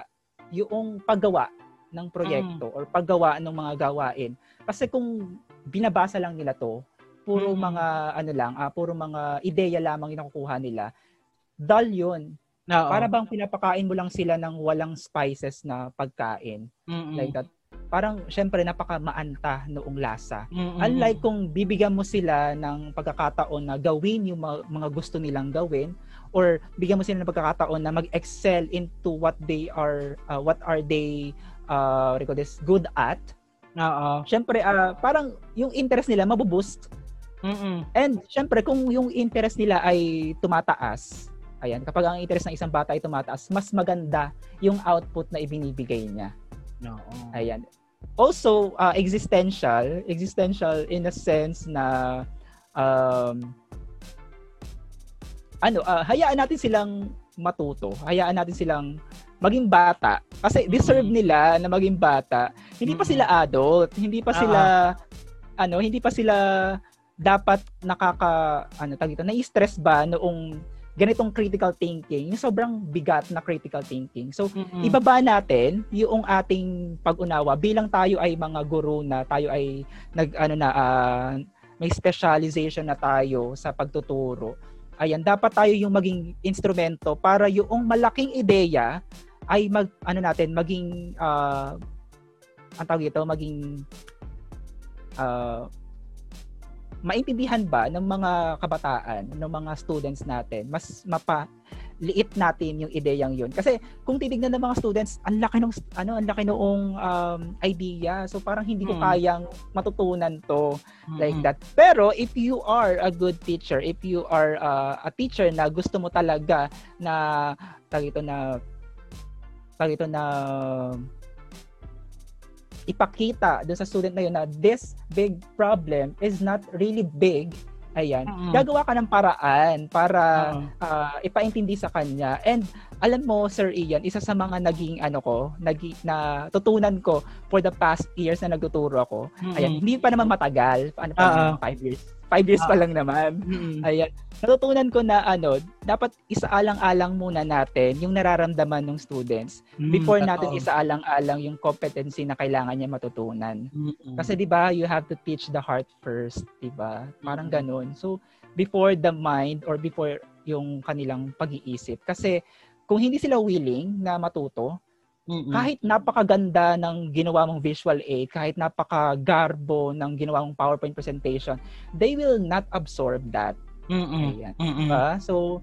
[0.50, 1.59] yung paggawa
[1.89, 2.75] ng proyekto mm.
[2.75, 4.34] or paggawa ng mga gawain.
[4.65, 6.82] Kasi kung binabasa lang nila to,
[7.25, 7.60] puro mm.
[7.60, 7.86] mga
[8.17, 10.93] ano lang, uh, puro mga ideya lamang yung nakukuha nila,
[11.60, 12.21] dull yun.
[12.69, 12.89] Oo.
[12.89, 16.69] Para bang pinapakain mo lang sila ng walang spices na pagkain.
[16.86, 17.17] Mm-mm.
[17.17, 17.49] Like that.
[17.89, 20.45] Parang syempre napaka maanta noong lasa.
[20.54, 20.78] Mm-mm.
[20.78, 25.97] Unlike kung bibigyan mo sila ng pagkakataon na gawin yung mga gusto nilang gawin
[26.30, 30.86] or bigyan mo sila ng pagkakataon na mag-excel into what they are uh, what are
[30.86, 31.34] they
[31.69, 33.21] uh, what this, good at,
[33.77, 34.25] Oo.
[34.25, 36.89] Syempre, uh, parang yung interest nila mabuboost.
[37.45, 37.86] Mm-mm.
[37.93, 41.29] And syempre, kung yung interest nila ay tumataas,
[41.62, 46.10] ayan, kapag ang interest ng isang bata ay tumataas, mas maganda yung output na ibinibigay
[46.10, 46.34] niya.
[46.84, 47.13] Oo.
[47.32, 47.63] Ayan.
[48.15, 52.23] Also, uh, existential, existential in a sense na
[52.75, 53.55] um,
[55.60, 56.91] ano, uh, hayaan natin silang
[57.39, 57.91] matuto.
[58.08, 58.88] Hayaan natin silang
[59.39, 62.52] maging bata kasi deserve nila na maging bata.
[62.75, 64.60] Hindi pa sila adult, hindi pa sila
[64.93, 65.63] uh-huh.
[65.63, 66.36] ano, hindi pa sila
[67.19, 70.56] dapat nakaka ano tawag dito, na-stress ba noong
[70.99, 74.36] ganitong critical thinking, yung sobrang bigat na critical thinking.
[74.36, 74.84] So, mm-hmm.
[74.84, 80.60] ibaba natin yung ating pag-unawa bilang tayo ay mga guru na tayo ay nag ano
[80.60, 81.32] na uh,
[81.80, 84.60] may specialization na tayo sa pagtuturo.
[84.99, 88.99] Ayan, dapat tayo yung maging instrumento para yung malaking ideya
[89.50, 91.74] ay mag ano natin maging uh,
[92.78, 93.84] ang tawag ito maging
[95.18, 95.66] uh,
[97.00, 101.48] maintindihan ba ng mga kabataan, ng mga students natin, mas mapa
[102.00, 103.52] liit natin yung ideyang yun.
[103.52, 103.76] Kasi
[104.08, 108.24] kung titignan ng mga students, ang laki ng ano, ang laki noong um, idea.
[108.24, 109.04] So parang hindi ko hmm.
[109.04, 109.44] kayang
[109.76, 111.20] matutunan to hmm.
[111.20, 111.60] like that.
[111.76, 116.00] Pero if you are a good teacher, if you are uh, a teacher na gusto
[116.00, 116.72] mo talaga
[117.04, 117.52] na
[117.92, 118.64] tawag ito na
[119.80, 120.24] tawag ito na
[122.84, 127.56] ipakita doon sa student na yun na this big problem is not really big
[127.98, 128.30] Ayan.
[128.30, 128.54] Uh-huh.
[128.54, 130.86] Gagawa ka ng paraan para uh-huh.
[130.86, 132.38] uh, ipaintindi sa kanya.
[132.46, 132.62] And
[133.02, 137.65] alam mo, Sir Ian, isa sa mga naging ano ko, naging, na tutunan ko for
[137.65, 139.20] the past years na nagtuturo ako.
[139.28, 139.58] Uh-huh.
[139.58, 140.94] Ayan, hindi pa naman matagal.
[141.02, 141.54] Ano pa uh-huh.
[141.58, 142.02] five years?
[142.30, 143.42] Five years pa lang naman.
[143.42, 143.89] Uh-huh.
[143.89, 144.13] Ayan.
[144.39, 149.89] Natutunan ko na ano, dapat isaalang-alang muna natin yung nararamdaman ng students uh-huh.
[149.89, 153.65] before natin isaalang-alang yung competency na kailangan niya matutunan.
[153.74, 154.15] Uh-huh.
[154.15, 157.10] Kasi 'di ba, you have to teach the heart first, 'di ba?
[157.26, 157.65] Parang uh-huh.
[157.65, 157.98] ganun.
[157.98, 158.22] So,
[158.54, 162.02] before the mind or before yung kanilang pag-iisip.
[162.06, 162.42] Kasi
[162.89, 164.82] kung hindi sila willing na matuto,
[165.30, 165.54] Mm-mm.
[165.54, 171.62] kahit napakaganda ng ginawa mong visual aid, kahit napakagarbo ng ginawa mong PowerPoint presentation,
[171.94, 173.54] they will not absorb that.
[173.86, 174.26] Mm-mm.
[174.26, 174.54] Ayan.
[174.58, 174.89] Mm-mm.
[174.89, 175.22] Diba?
[175.22, 175.62] So,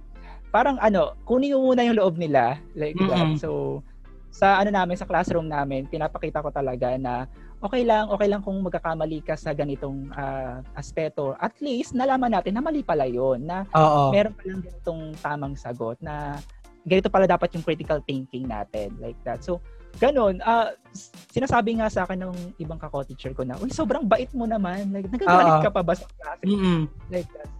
[0.54, 2.62] parang ano, kunin mo muna yung loob nila.
[2.78, 3.10] Like Mm-mm.
[3.10, 3.42] that.
[3.42, 3.82] So,
[4.30, 7.26] sa ano namin, sa classroom namin, pinapakita ko talaga na
[7.58, 11.34] okay lang, okay lang kung magkakamali ka sa ganitong uh, aspeto.
[11.40, 14.12] At least, nalaman natin na mali pala yun, na Oo.
[14.12, 16.36] meron palang ganitong tamang sagot na
[16.86, 19.42] ganito pala dapat yung critical thinking natin like that.
[19.42, 19.58] So,
[19.98, 20.38] ganun.
[20.40, 20.70] Uh,
[21.34, 24.94] sinasabi nga sa akin ng ibang kako-teacher ko na, uy, sobrang bait mo naman.
[24.94, 26.46] Like, nagagalit uh, ka pa ba sa klase?
[26.46, 26.80] Mm-hmm.
[27.10, 27.50] Like that.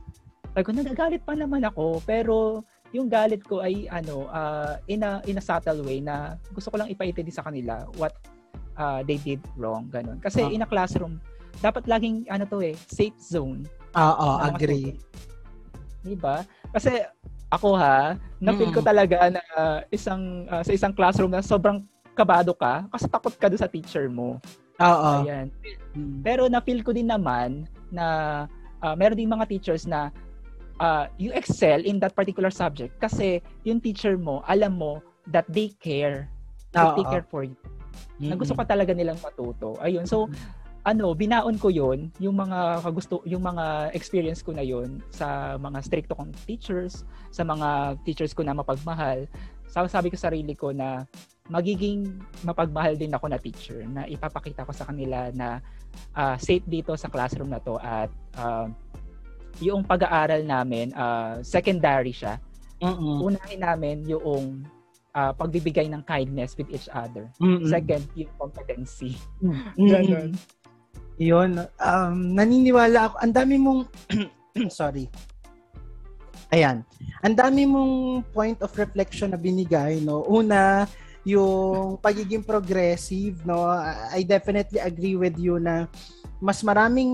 [0.56, 2.62] Like, nagagalit pa naman ako, pero
[2.94, 6.78] yung galit ko ay ano uh, in a in a subtle way na gusto ko
[6.78, 8.14] lang ipaintindi sa kanila what
[8.78, 11.18] uh, they did wrong ganun kasi uh, in a classroom
[11.60, 14.94] dapat laging ano to eh safe zone oo uh, agree
[16.06, 17.02] di ba kasi
[17.54, 18.88] Ako ha, na-feel ko Mm.
[18.90, 21.86] talaga na uh, isang uh, sa isang classroom na sobrang
[22.18, 24.42] kabado ka kasi takot ka doon sa teacher mo.
[24.82, 25.22] Oo.
[25.22, 25.54] Ayan.
[25.94, 26.26] Mm.
[26.26, 28.06] Pero na-feel ko din naman na
[28.82, 30.10] uh, meron din mga teachers na
[30.82, 34.98] uh, you excel in that particular subject kasi yung teacher mo, alam mo
[35.30, 36.26] that they care.
[36.74, 36.98] They Oo.
[36.98, 37.56] take care for you.
[38.20, 38.42] Na Mm-mm.
[38.42, 39.78] gusto ka talaga nilang matuto.
[39.80, 40.04] Ayun.
[40.04, 40.28] So,
[40.86, 45.82] ano, binaon ko 'yon, yung mga kagusto, yung mga experience ko na 'yon sa mga
[45.82, 47.02] stricto kong teachers,
[47.34, 49.26] sa mga teachers ko na mapagmahal.
[49.66, 51.02] Sa sabi ko sa sarili ko na
[51.50, 55.58] magiging mapagmahal din ako na teacher na ipapakita ko sa kanila na
[56.14, 58.70] ah, safe dito sa classroom na to at ah,
[59.58, 62.38] yung pag-aaral namin ah, secondary siya.
[62.78, 63.26] Mm-mm.
[63.26, 64.62] Unahin namin yung
[65.16, 67.26] ah, pagbibigay ng kindness with each other.
[67.40, 67.66] Mm-mm.
[67.66, 69.16] Second, yung competency.
[69.40, 69.74] Mm-mm.
[69.90, 70.30] Ganon.
[71.16, 73.16] Yun, um, naniniwala ako.
[73.24, 73.80] Ang dami mong,
[74.72, 75.08] sorry.
[76.52, 76.84] Ayan.
[77.24, 80.22] Ang dami mong point of reflection na binigay, no?
[80.28, 80.86] Una,
[81.26, 83.66] yung pagiging progressive, no?
[84.14, 85.90] I definitely agree with you na
[86.36, 87.10] mas maraming,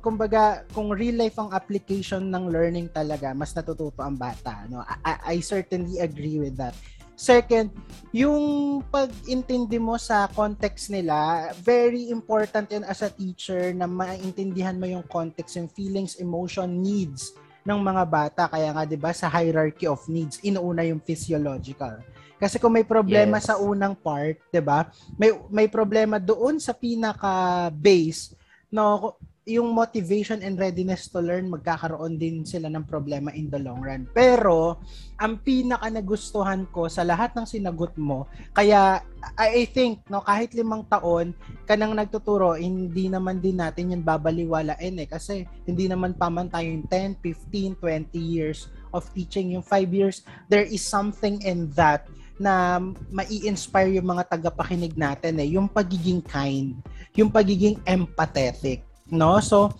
[0.00, 4.80] kumbaga, kung real life ang application ng learning talaga, mas natututo ang bata, no?
[4.82, 6.72] I, I- I certainly agree with that.
[7.12, 7.70] Second,
[8.10, 8.42] yung
[8.88, 15.04] pag-intindi mo sa context nila, very important yun as a teacher na maintindihan mo yung
[15.06, 18.42] context, yung feelings, emotion, needs ng mga bata.
[18.50, 22.02] Kaya nga, di ba, sa hierarchy of needs, inuuna yung physiological.
[22.42, 23.46] Kasi kung may problema Yes.
[23.46, 24.90] sa unang part, 'di ba?
[25.14, 28.34] May may problema doon sa pinaka base,
[28.66, 33.82] no, yung motivation and readiness to learn magkakaroon din sila ng problema in the long
[33.82, 34.06] run.
[34.14, 34.78] Pero
[35.18, 39.02] ang pinaka nagustuhan ko sa lahat ng sinagot mo, kaya
[39.34, 41.34] I think no kahit limang taon
[41.66, 46.70] ka nang nagtuturo, hindi naman din natin yan babaliwalain eh kasi hindi naman paman tayo
[46.70, 49.58] yung 10, 15, 20 years of teaching.
[49.58, 52.06] Yung 5 years, there is something in that
[52.38, 52.78] na
[53.10, 56.74] mai-inspire yung mga tagapakinig natin eh, yung pagiging kind,
[57.14, 59.38] yung pagiging empathetic, no?
[59.44, 59.70] So,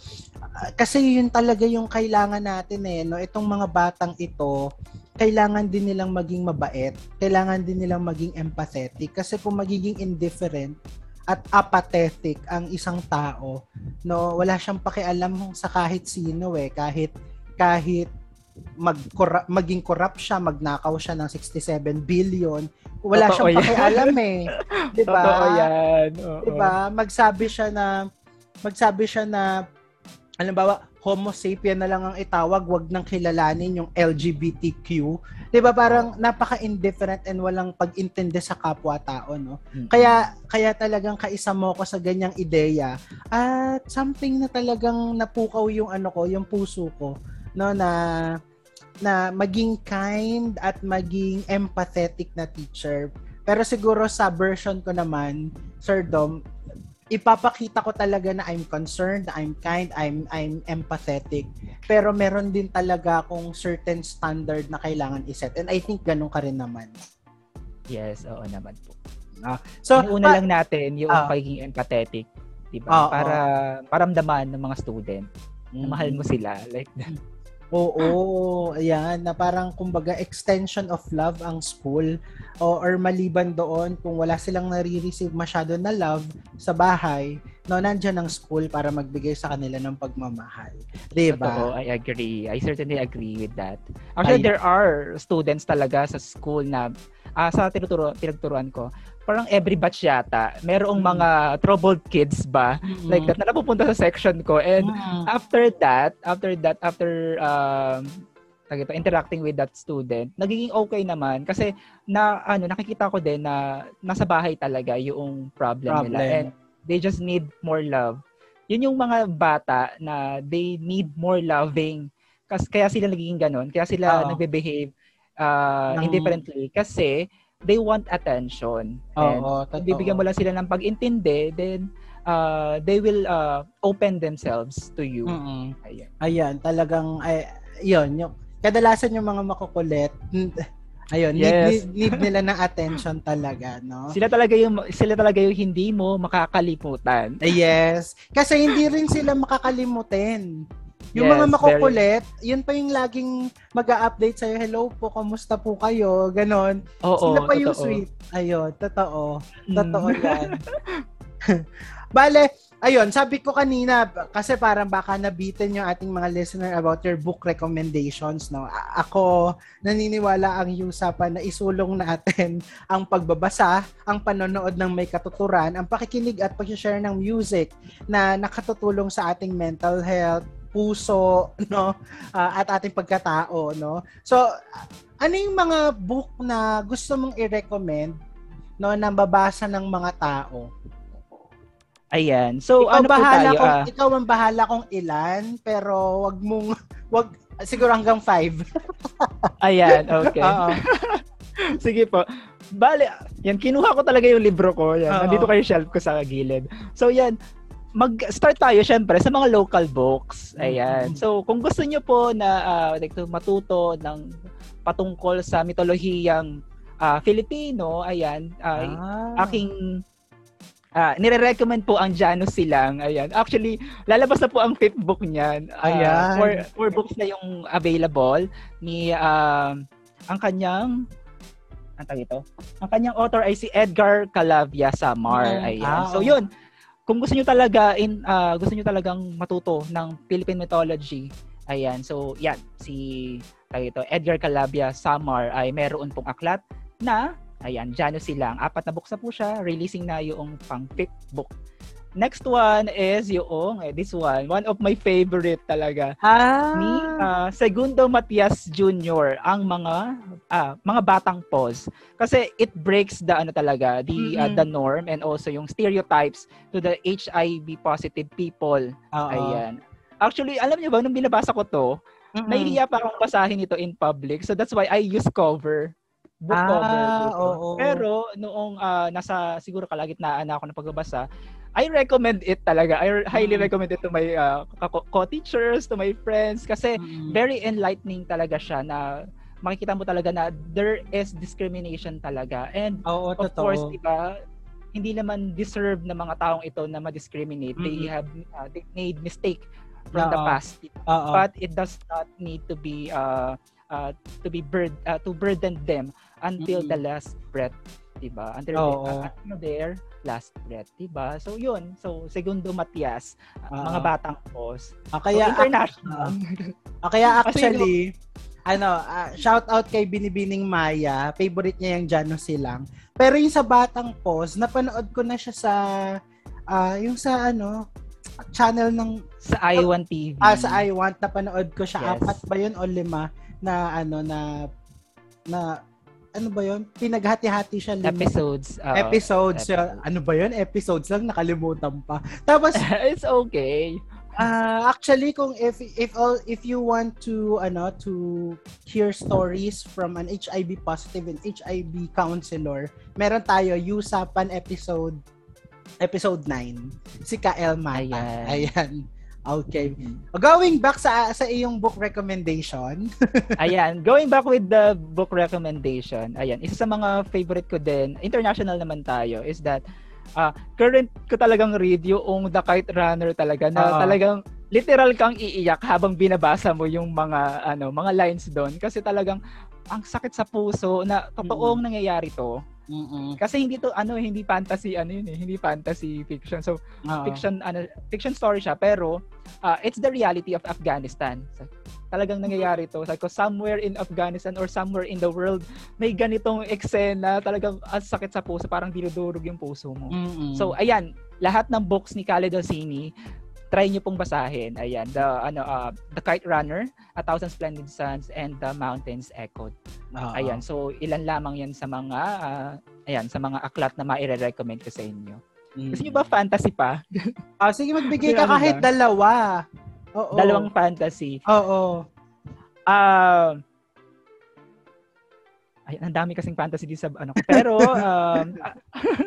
[0.76, 3.16] kasi yun talaga yung kailangan natin eh, no?
[3.16, 4.68] Itong mga batang ito,
[5.16, 10.76] kailangan din nilang maging mabait, kailangan din nilang maging empathetic kasi kung magiging indifferent
[11.28, 13.62] at apathetic ang isang tao,
[14.02, 17.14] no, wala siyang pakialam sa kahit sino eh, kahit
[17.54, 18.10] kahit
[18.76, 18.98] mag
[19.48, 22.66] maging corrupt siya, magnakaw siya ng 67 billion,
[23.00, 23.58] wala Totoo siyang yan.
[23.62, 24.40] pakialam eh.
[24.92, 25.22] 'Di ba?
[25.22, 26.10] Totoo yan.
[26.20, 26.40] Oo.
[26.42, 26.72] 'Di ba?
[26.90, 28.10] Magsabi siya na
[28.62, 29.66] magsabi siya na
[30.40, 35.18] halimbawa homo sapien na lang ang itawag, wag nang kilalanin yung LGBTQ.
[35.50, 35.74] 'Di ba?
[35.74, 39.58] Parang napaka-indifferent and walang pag-intindi sa kapwa-tao, no?
[39.74, 39.90] Mm.
[39.90, 42.96] Kaya kaya talagang kaisa mo ko sa ganyang ideya
[43.28, 47.18] at something na talagang napukaw yung ano ko, yung puso ko,
[47.58, 47.90] no na
[49.02, 53.10] na maging kind at maging empathetic na teacher.
[53.42, 55.50] Pero siguro sa version ko naman,
[55.82, 56.46] Sir Dom,
[57.12, 61.44] ipapakita ko talaga na I'm concerned, I'm kind, I'm I'm empathetic.
[61.84, 65.52] Pero meron din talaga akong certain standard na kailangan iset.
[65.54, 66.88] And I think ganun ka rin naman.
[67.86, 68.96] Yes, oo naman po.
[69.82, 71.26] So, Yung una pa- lang natin, yung Ah.
[71.26, 72.30] pagiging empathetic.
[72.70, 72.88] Diba?
[72.88, 73.10] Oo.
[73.10, 73.36] Para
[73.90, 75.26] maramdaman ng mga student
[75.74, 75.90] na Mm.
[75.90, 76.56] mahal mo sila.
[76.70, 76.88] Like,
[77.72, 82.20] Oo, ayan, na parang kumbaga extension of love ang school
[82.60, 86.28] o or maliban doon kung wala silang nare-receive masyado na love
[86.60, 90.76] sa bahay, no, nandyan ang school para magbigay sa kanila ng pagmamahal.
[91.16, 91.72] 'Di Totoo?
[91.72, 92.44] I agree.
[92.52, 93.80] I certainly agree with that.
[94.20, 96.92] Actually, Ay- there are students talaga sa school na
[97.32, 101.08] ah, sa tinuturo, pinagturuan ko, parang every batch yata, merong Mm.
[101.14, 101.28] mga
[101.62, 104.58] troubled kids ba, like that, na napupunta sa section ko.
[104.58, 105.24] And Mm.
[105.30, 108.06] after that, after that, after um,
[108.72, 111.76] ito, interacting with that student, nagiging okay naman kasi
[112.08, 116.32] na ano nakikita ko din na nasa bahay talaga yung problem, nila Problem.
[116.32, 116.46] and
[116.88, 118.16] they just need more love.
[118.72, 122.08] Yun yung mga bata na they need more loving
[122.48, 124.32] kasi kaya sila nagiging ganun, kaya sila Oo.
[124.32, 124.88] nagbe-behave
[125.36, 127.28] uh, Ng- indifferently kasi
[127.66, 128.98] they want attention.
[129.14, 129.86] And Oo, totoo.
[129.86, 131.90] bibigyan mo lang sila ng pag-intindi, then
[132.26, 135.26] uh, they will uh, open themselves to you.
[135.26, 135.74] Mm-mm.
[135.86, 136.10] Ayan.
[136.22, 137.46] Ayan, talagang ay
[137.82, 140.12] yun, yung kadalasan yung mga makukulit
[141.12, 141.68] Ayun, need, Yes.
[141.68, 144.08] need, need nila ng attention talaga, no?
[144.16, 147.36] Sila talaga yung sila talaga yung hindi mo makakalimutan.
[147.44, 148.16] Yes.
[148.32, 150.64] Kasi hindi rin sila makakalimutin.
[151.12, 153.30] Yung Yes, mga very- makukulit, yun pa yung laging
[153.70, 156.80] mag update sa'yo, hello po, kamusta po kayo, ganon.
[157.00, 157.84] Oo, Sila pa yung totoo.
[157.84, 158.08] sweet.
[158.32, 159.22] Ayun, totoo.
[159.68, 159.76] Mm.
[159.76, 160.48] Totoo yan.
[162.12, 162.48] Bale,
[162.78, 167.40] ayun, sabi ko kanina, kasi parang baka nabitin yung ating mga listener about your book
[167.42, 168.64] recommendations, no?
[168.64, 172.60] A- ako, naniniwala ang usapan na isulong natin
[172.92, 177.72] ang pagbabasa, ang panonood ng may katuturan, ang pakikinig at pag-share ng music
[178.04, 181.94] na nakatutulong sa ating mental health, puso, no?
[182.32, 184.02] Ah, at ating pagkatao, no?
[184.24, 184.40] So,
[185.20, 188.18] ano yung mga book na gusto mong i-recommend
[188.80, 190.72] no na babasa ng mga tao?
[192.12, 192.58] Ayan.
[192.58, 193.60] So, ikaw ano po bahala tayo?
[193.60, 195.94] kung ah, ikaw ang bahala kung ilan, pero
[196.28, 196.66] wag mong
[197.14, 197.28] wag
[197.62, 198.60] siguro hanggang five.
[199.68, 200.42] ayan, okay.
[201.84, 202.26] Sige po.
[202.72, 203.12] Bale,
[203.44, 204.96] yan, kinuha ko talaga yung libro ko.
[204.96, 205.20] Yan, Oo.
[205.28, 206.68] nandito kayo shelf ko sa gilid.
[206.96, 207.36] So, yan,
[207.92, 210.56] mag-start tayo syempre sa mga local books.
[210.56, 211.12] Ayan.
[211.12, 211.16] Mhm.
[211.16, 214.32] So, kung gusto niyo po na ah, like, to matuto ng
[214.80, 216.64] patungkol sa mitolohiyang
[216.96, 219.44] ah, Filipino, ayan, ay Ah.
[219.44, 220.00] aking
[220.92, 223.00] ah, nire-recommend po ang Janus Silang.
[223.00, 223.28] Ayan.
[223.32, 225.68] Actually, lalabas na po ang fifth book niyan.
[225.74, 226.32] Ah, Ayan.
[226.36, 228.48] Four, four books na yung available
[228.80, 229.84] ni um,
[230.28, 231.04] ang kanyang
[231.92, 232.40] ang tawag ito?
[232.80, 235.44] Ang kanyang author ay si Edgar Calavia Samar.
[235.44, 235.68] Mm.
[235.68, 235.86] Ayan.
[235.86, 236.48] Ah, so yun,
[237.02, 241.30] kung gusto niyo talaga in ah, gusto niyo talagang matuto ng Philippine mythology,
[241.66, 242.02] ayan.
[242.06, 243.38] So yan si
[243.72, 246.60] ito, Edgar Calavia Samar ay meron pong aklat
[247.00, 248.58] na ayan, Janus Silang.
[248.58, 251.50] Apat na books na po siya, releasing na yung pang fifth book.
[252.12, 256.68] Next one is yung eh, this one, one of my favorite talaga Ah.
[256.76, 259.40] ni ah, Segundo Matias Jr.
[259.40, 259.94] ang mga
[260.52, 261.88] ah, mga batang pause
[262.20, 264.56] kasi it breaks the ano talaga the ah, Mm-mm.
[264.60, 269.28] the norm and also yung stereotypes to the HIV positive people Oo.
[269.32, 269.80] ayan
[270.20, 271.86] actually alam niyo ba nung binabasa ko to
[272.36, 272.44] Mm-mm.
[272.44, 275.96] nahihiya pa akong basahin ito in public so that's why I use cover
[276.36, 277.04] book Ah, cover
[277.40, 277.68] oo.
[277.80, 281.24] pero noong ah, nasa siguro kalagitnaan na ako ng pagbabasa
[281.72, 283.00] I recommend it talaga.
[283.00, 283.56] I highly Mm.
[283.56, 284.64] recommend it to my uh,
[285.12, 287.32] co-teachers, to my friends kasi Mm-mm.
[287.32, 289.24] very enlightening talaga siya na
[289.64, 292.68] makikita mo talaga na there is discrimination talaga.
[292.76, 293.56] And Oo, of totoo.
[293.56, 294.36] course, 'di ba,
[294.92, 297.80] hindi naman deserve ng mga taong ito na ma-discriminate.
[297.80, 298.10] They Mm-mm.
[298.12, 299.64] have uh, they made mistake
[300.12, 300.44] from the Oo.
[300.44, 300.76] past.
[301.08, 301.32] Oo.
[301.32, 303.56] But it does not need to be uh,
[303.88, 304.12] uh,
[304.44, 306.12] to be burd uh, to burden them
[306.44, 306.92] until Mm-mm.
[306.92, 307.72] the last breath,
[308.22, 308.54] 'di ba?
[308.54, 309.02] Until, Oo.
[309.02, 309.88] the, uh, until their
[310.22, 311.42] last breath, 'di ba?
[311.42, 311.98] So 'yun.
[311.98, 313.34] So Segundo Matias,
[313.66, 314.94] uh, mga batang pos.
[315.10, 316.30] Ah, So, kaya international.
[317.02, 318.14] Ah, kaya actually,
[318.62, 321.34] ano, ah, shout out kay Binibining Maya.
[321.34, 322.86] Favorite niya yung Jano Silang.
[323.12, 325.72] Pero yung sa Batang Pos, napanood ko na siya sa
[326.70, 327.90] ah, yung sa ano,
[328.54, 330.38] channel ng sa I1 TV.
[330.38, 332.00] ah, sa I Want napanood ko siya.
[332.00, 332.22] Yes.
[332.22, 334.38] Apat ba yun o lima na ano na
[335.46, 335.82] na
[336.32, 336.88] ano ba yun?
[336.96, 338.80] Pinaghati-hati siya lima episodes.
[338.80, 338.96] oo.
[338.96, 339.68] episodes.
[339.68, 340.00] episodes.
[340.04, 340.50] Ano ba yun?
[340.56, 342.24] Episodes lang nakalimutan pa.
[342.48, 342.72] Tapos
[343.12, 344.00] It's okay.
[344.32, 348.56] Ah, actually kung if if all if you want to ano to
[348.88, 352.88] hear stories from an HIV positive and HIV counselor,
[353.20, 355.20] meron tayo Usapan episode
[356.00, 357.28] episode 9.
[357.28, 358.00] Si Kael Mata.
[358.00, 358.44] Ayan.
[358.48, 358.92] Ayan.
[359.42, 359.98] Okay.
[360.38, 363.10] Going back sa sa iyong book recommendation.
[363.62, 366.38] Ayan, going back with the book recommendation.
[366.38, 369.82] Ayan, isa sa mga favorite ko din, international naman tayo, is that
[370.38, 373.98] uh, current ko talagang read yung The Kite Runner talaga na Oo.
[373.98, 374.38] talagang
[374.72, 379.42] literal kang iiyak habang binabasa mo yung mga ano, mga lines doon kasi talagang
[379.90, 382.62] ang sakit sa puso na totoong nangyayari to.
[382.92, 383.40] Mm.
[383.40, 386.60] Kasi hindi to ano, hindi fantasy ano yun eh, hindi fantasy fiction.
[386.60, 386.76] So
[387.24, 389.24] fiction ano fiction story siya pero
[389.64, 391.40] uh, it's the reality of Afghanistan.
[391.56, 391.64] So,
[392.12, 393.08] talagang nangyayari to.
[393.08, 395.64] Like, somewhere in Afghanistan or somewhere in the world
[395.96, 400.12] may ganitong eksena talagang ang sakit sa puso, parang dinudurog yung puso mo.
[400.12, 400.52] Mm.
[400.52, 403.16] So ayan, lahat ng books ni Khaled Hosseini,
[403.72, 404.76] try niyo pong basahin.
[404.76, 406.84] Ayan, the ano uh, The Kite Runner,
[407.16, 409.72] A Thousand Splendid Suns and The Mountains Echoed.
[410.12, 410.32] Oo.
[410.36, 412.76] Ayan, so ilan lamang 'yan sa mga ah,
[413.08, 415.40] ayan, sa mga aklat na maire-recommend ko sa inyo.
[415.72, 415.88] Mm.
[415.96, 417.00] Gusto niyo ba fantasy pa?
[417.56, 419.64] Ah, sige magbigay ka Ano kahit dalawa.
[420.12, 420.36] Oo.
[420.36, 421.40] Dalawang fantasy.
[421.48, 422.04] Oo.
[422.84, 423.56] Ah
[425.82, 427.42] ay, ang dami kasing fantasy di sa ano ko.
[427.44, 428.46] Pero um,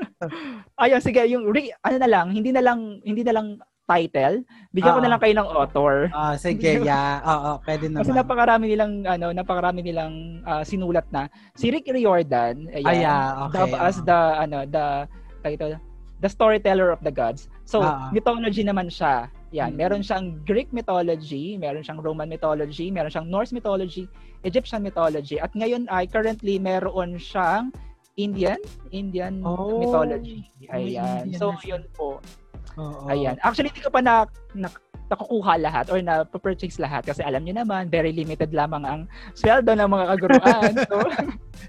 [0.82, 4.42] ayun sige, yung re- ano na lang, hindi na lang hindi na lang title.
[4.74, 5.14] Bigyan ko na Oo.
[5.16, 5.94] lang kayo ng author.
[6.12, 7.22] Ah, sige, yeah.
[7.22, 8.02] Oo, pwede naman.
[8.02, 10.14] Kasi napakarami nilang ano, napakarami nilang
[10.44, 11.30] ah, sinulat na.
[11.54, 15.06] Si Rick Riordan, ayan, Ah, yeah, okay, dubbed as the ano, the
[15.42, 15.78] title,
[16.20, 17.46] the storyteller of the gods.
[17.64, 18.10] So, Ah.
[18.10, 19.30] mythology naman siya.
[19.54, 19.78] Yan, Mm.
[19.78, 24.10] meron siyang Greek mythology, meron siyang Roman mythology, meron siyang Norse mythology,
[24.44, 27.72] Egyptian mythology, at ngayon ay currently meron siyang
[28.16, 28.60] Indian,
[28.92, 30.48] Indian Oh, mythology.
[30.72, 31.28] Ayan.
[31.28, 32.20] Indian So na yun po.
[32.78, 33.08] Oo.
[33.08, 33.36] Ayan.
[33.42, 34.70] Actually, hindi ko pa na, na
[35.06, 39.02] nakukuha lahat or na purchase lahat kasi alam niyo naman, very limited lamang ang
[39.38, 40.72] sweldo ng mga kaguruan.
[40.90, 40.98] so,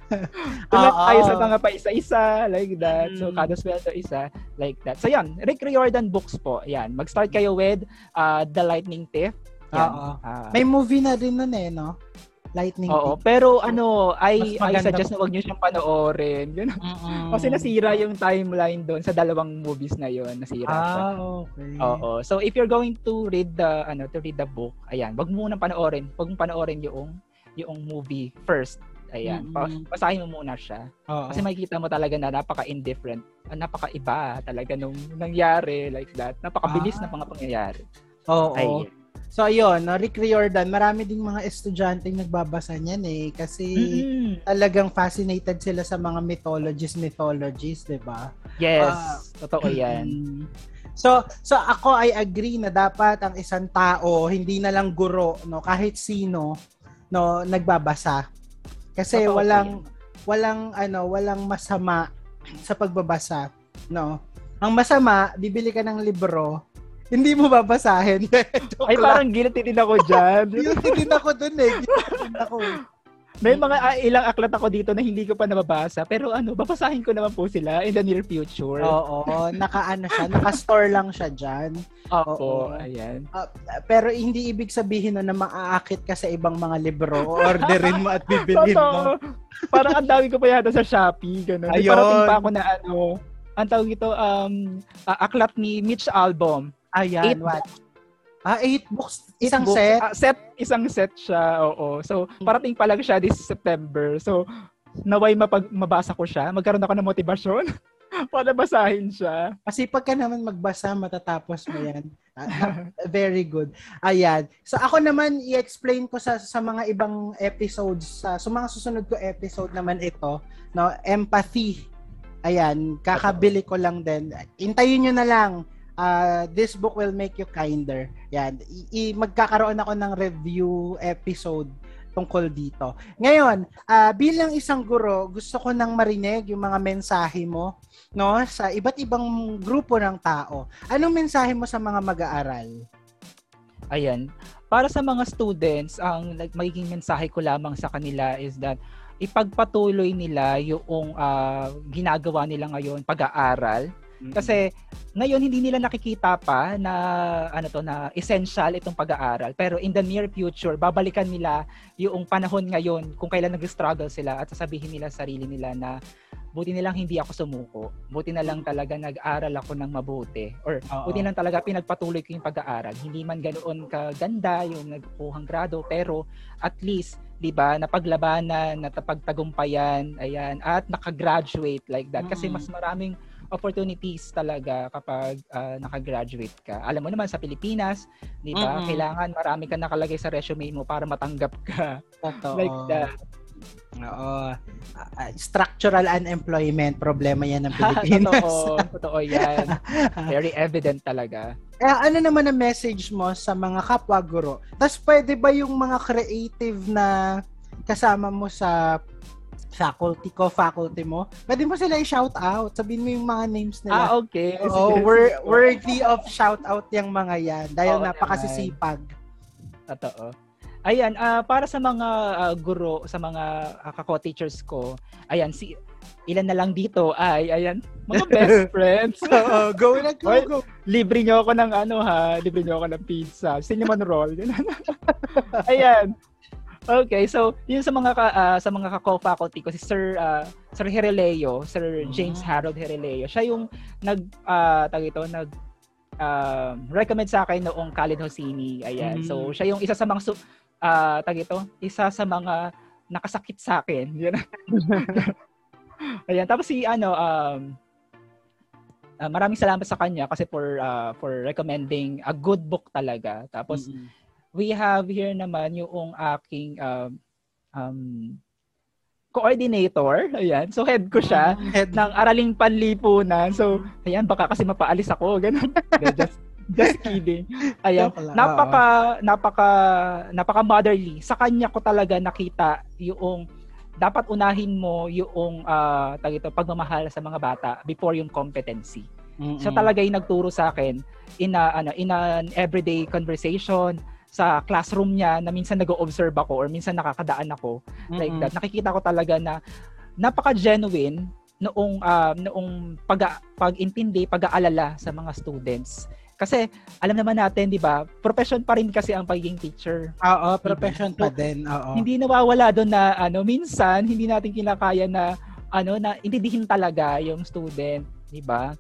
[0.73, 1.05] tulad Oo.
[1.05, 3.13] tayo sa mga paisa-isa, like that.
[3.21, 3.37] So, Mm.
[3.37, 4.97] kada sweldo isa, like that.
[4.97, 5.37] So, yan.
[5.45, 6.65] Rick Riordan books po.
[6.65, 6.97] Yan.
[6.97, 7.85] Mag-start kayo with
[8.17, 9.37] uh, The Lightning Thief.
[9.77, 9.91] Yan.
[9.93, 10.11] Oo.
[10.25, 12.01] Ah, May movie na rin nun eh, no?
[12.57, 13.23] Lightning Oo, Thief.
[13.23, 16.57] pero ano, I I suggest na wag niyo siyang panoorin.
[16.57, 16.73] Yun.
[16.73, 17.29] Mm-mm.
[17.29, 21.05] Kasi nasira yung timeline doon sa dalawang movies na yon, nasira siya.
[21.13, 21.77] Ah, okay.
[21.77, 22.25] Oo.
[22.25, 25.45] So if you're going to read the ano, to read the book, ayan, wag mo
[25.45, 26.09] muna panoorin.
[26.17, 27.13] Wag mo panoorin yung
[27.55, 28.81] yung movie first.
[29.13, 29.47] Ayan.
[29.49, 29.85] Mm-mm.
[29.87, 30.89] Basahin mo muna siya.
[31.07, 31.29] Oo.
[31.29, 36.35] Kasi makikita mo talaga na napaka-indifferent, ah, napaka-iba talaga nung nangyari like that.
[36.41, 37.05] Napakabilis Ah.
[37.05, 37.83] na mga pangyayari.
[38.27, 38.57] Oo.
[38.57, 38.89] Ayun.
[39.29, 43.69] So ayun, no, Rick Riordan, marami ding mga estudyanteng nagbabasa niyan eh kasi
[44.01, 44.41] Mm-mm.
[44.47, 48.33] talagang fascinated sila sa mga mythologies, mythologies, 'di ba?
[48.57, 49.21] Yes, Ah.
[49.37, 50.09] totoo 'yan.
[50.97, 55.61] So, so ako I agree na dapat ang isang tao hindi na lang guro, no,
[55.61, 56.57] kahit sino,
[57.13, 58.33] no, nagbabasa.
[58.97, 59.85] Kasi Totoo walang
[60.25, 62.09] walang ano, walang masama
[62.65, 63.53] sa pagbabasa,
[63.93, 64.17] no.
[64.57, 66.65] Ang masama, bibili ka ng libro,
[67.13, 68.27] hindi mo babasahin.
[68.89, 70.45] Ay, parang guilty din ako dyan.
[70.55, 71.73] Guilty din ako dun eh.
[71.83, 72.57] Guilty din ako.
[73.45, 76.09] May mga ah, ilang aklat ako dito na hindi ko pa nababasa.
[76.09, 78.81] Pero ano, babasahin ko naman po sila in the near future.
[78.81, 81.77] Oo, naka-ano siya, naka-store lang siya dyan.
[82.09, 82.33] oo.
[82.33, 83.29] Opo, ayan.
[83.37, 83.45] Ah,
[83.85, 87.37] pero hindi ibig sabihin na, na maaakit ka sa ibang mga libro.
[87.37, 89.21] Orderin mo at bibilin mo.
[89.69, 91.45] Parang ang dami ko pa yata sa Shopee.
[91.45, 91.77] Ganun.
[91.77, 91.93] Ayun.
[91.93, 93.21] parating pa ako na ano,
[93.57, 96.76] ang tawag ito, um, ah, aklat ni Mitch Album.
[96.97, 97.65] Ayan, Eight what?
[98.47, 99.27] Ah, eight books.
[99.43, 99.77] Eight Isang books.
[99.77, 100.01] set?
[100.01, 101.99] Ah, set, isang set siya, oo.
[102.07, 104.23] So, parating pa lang siya this September.
[104.23, 104.47] So,
[105.03, 106.55] naway mapag mabasa ko siya.
[106.55, 107.65] Magkaroon ako ng motivasyon
[108.33, 109.53] para basahin siya.
[109.67, 112.07] Kasi pagka naman magbasa, matatapos mo yan.
[112.37, 113.73] Ah, ah, very good.
[114.05, 114.45] Ayan.
[114.61, 119.17] So ako naman, i-explain ko sa sa mga ibang episodes, sa, sa mga susunod ko
[119.17, 120.45] episode naman ito,
[120.77, 121.89] no, empathy.
[122.45, 124.37] Ayan, kakabili ko lang din.
[124.61, 125.53] Intayin nyo na lang.
[125.97, 128.13] Ah, this book will make you kinder.
[128.29, 128.61] Yan.
[128.69, 131.73] I- i- magkakaroon ako ng review episode
[132.13, 132.97] tungkol dito.
[133.21, 137.77] Ngayon, ah, bilang isang guro, gusto ko nang marinig yung mga mensahe mo
[138.17, 139.25] no sa iba't ibang
[139.61, 140.69] grupo ng tao.
[140.89, 142.69] Anong mensahe mo sa mga mag-aaral?
[143.93, 144.33] Ayan.
[144.67, 148.81] Para sa mga students, ang like, magiging mensahe ko lamang sa kanila is that
[149.17, 153.93] ipagpatuloy nila yung ah, ginagawa nila ngayon, pag-aaral.
[154.33, 154.73] Kasi
[155.17, 156.93] ngayon hindi nila nakikita pa na
[157.53, 159.53] ano to na essential itong pag-aaral.
[159.57, 161.65] Pero in the near future, babalikan nila
[161.97, 165.91] yung panahon ngayon kung kailan nag-struggle sila at sasabihin nila sa sarili nila na
[166.57, 167.83] buti na lang hindi ako sumuko.
[168.09, 170.57] Buti na lang talaga nag-aral ako ng mabuti.
[170.65, 171.13] Or Oo.
[171.13, 172.97] buti na lang talaga pinagpatuloy ko yung pag-aaral.
[172.97, 176.25] Hindi man ganoon kaganda yung nagkuhang grado, pero
[176.65, 182.25] at least 'di ba napaglabanan, natapagtagumpayan, ayan, at nakagraduate like that.
[182.25, 183.13] Kasi mas maraming
[183.49, 186.83] opportunities talaga kapag ah, nakagraduate ka.
[186.83, 188.07] Alam mo naman sa Pilipinas,
[188.43, 188.79] 'di ba?
[188.79, 188.87] Mm-mm.
[188.87, 192.01] Kailangan marami ka nakalagay sa resume mo para matanggap ka.
[192.21, 192.57] Totoo.
[192.59, 193.13] like that.
[193.97, 194.53] Oo.
[194.93, 198.45] Ah, structural unemployment, problema yan ng Pilipinas.
[198.45, 199.65] totoo, totoo 'yan.
[200.29, 201.57] Very evident talaga.
[201.77, 204.55] eh, ano naman ang message mo sa mga kapwa guro?
[204.77, 207.41] Tapos pwede ba yung mga creative na
[207.85, 209.01] kasama mo sa
[209.77, 212.73] faculty ko, faculty mo, pwede mo sila i-shout out.
[212.73, 213.97] Sabihin mo yung mga names nila.
[213.97, 214.57] Ah, okay.
[214.65, 219.01] Oo, wor- worthy of shout out yung mga yan dahil Oo napakasisipag.
[219.87, 220.33] Totoo.
[220.87, 224.95] Ayan, ah, para sa mga ah, guro, sa mga uh, kako-teachers ko,
[225.27, 225.75] ayan, si
[226.31, 229.19] ilan na lang dito ay, ayan, mga best friends.
[229.27, 230.43] Oo, go na, go, Oy.
[230.47, 230.59] go.
[230.87, 233.59] libre niyo ako ng ano ha, libre niyo ako ng pizza.
[233.59, 234.31] Cinnamon roll.
[235.67, 236.15] Ayan.
[236.87, 240.87] Okay, so yun sa mga ka, ah, sa mga kako-faculty ko si Sir ah, Sir
[240.87, 242.47] Hereleo, Sir James Mm.
[242.47, 243.27] Harold Hereleo.
[243.27, 243.67] Siya yung
[244.07, 245.51] nag uh, tag ito, nag
[246.23, 248.87] ah, recommend sa akin noong Khalid Hosseini.
[248.87, 249.23] Ayan.
[249.23, 249.27] Mm.
[249.27, 250.39] So siya yung isa sa mga su-
[251.27, 252.71] tag ito, isa sa mga
[253.11, 254.15] nakasakit sa akin.
[254.23, 254.35] Yun.
[256.31, 257.61] Ayan, tapos si ano um
[259.19, 263.43] ah, maraming salamat sa kanya kasi for ah, for recommending a good book talaga.
[263.51, 264.07] Tapos Mm-mm.
[264.57, 267.21] We have here naman yung aking um,
[267.77, 268.01] um,
[269.37, 270.33] coordinator.
[270.33, 270.73] Ayan.
[270.73, 273.53] So head ko siya Head ng Araling Panlipunan.
[273.53, 275.69] So ayan baka kasi mapaalis ako ganun.
[276.17, 276.41] Just
[276.73, 277.45] just kidding.
[277.85, 278.09] Ayan.
[278.09, 278.35] Joke lang.
[278.35, 278.85] Napaka
[279.21, 279.71] napaka
[280.33, 281.21] napaka motherly.
[281.21, 283.45] Sa kanya ko talaga nakita yung
[283.97, 289.05] dapat unahin mo yung uh, ito, pagmamahal sa mga bata before yung competency.
[289.37, 289.61] Mm-mm.
[289.61, 291.01] Siya talaga yung nagturo sa akin
[291.41, 294.01] in a, ano, in an everyday conversation
[294.37, 297.81] sa classroom niya na minsan nag-observe ako or minsan nakakadaan ako
[298.13, 298.21] Mm-mm.
[298.21, 298.53] like that.
[298.53, 299.65] Nakikita ko talaga na
[300.21, 301.25] napaka-genuine
[301.57, 306.05] noong uh, noong pag pag-intindi, pag-aalala sa mga students.
[306.37, 306.69] Kasi
[307.01, 308.05] alam naman natin, 'di ba?
[308.21, 310.13] Profession pa rin kasi ang pagiging teacher.
[310.21, 311.65] Oo, profession pa din.
[311.65, 311.97] Oo.
[311.97, 315.33] Hindi nawawala doon na ano, minsan hindi natin kinakaya na
[315.73, 318.77] ano na intindihin talaga yung student, 'di ba?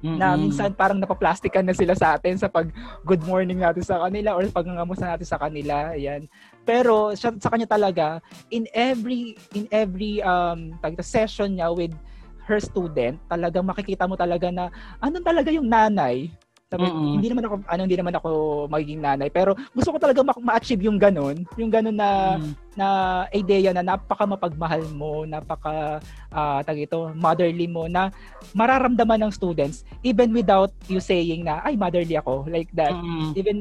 [0.00, 0.16] Mm-hmm.
[0.16, 2.72] Na minsan parang napaplastikan na sila sa atin sa pag
[3.04, 5.92] good morning natin sa kanila or pag nangamusta natin sa kanila.
[5.92, 6.24] Ayan.
[6.64, 11.92] Pero sa, sa kanya talaga in every in every um tag session niya with
[12.48, 16.32] her student, talagang makikita mo talaga na anong talaga yung nanay
[16.70, 17.12] sabi, mm-hmm.
[17.18, 18.28] hindi naman ako ano hindi naman ako
[18.70, 22.52] magiging nanay pero gusto ko talaga ma- achieve yung ganun, yung ganun na mm-hmm.
[22.78, 22.86] na
[23.34, 25.98] idea na napaka mapagmahal mo, napaka
[26.30, 28.14] uh, tag ito, motherly mo na
[28.54, 32.94] mararamdaman ng students even without you saying na ay motherly ako like that.
[32.94, 33.34] Mm-hmm.
[33.34, 33.56] Even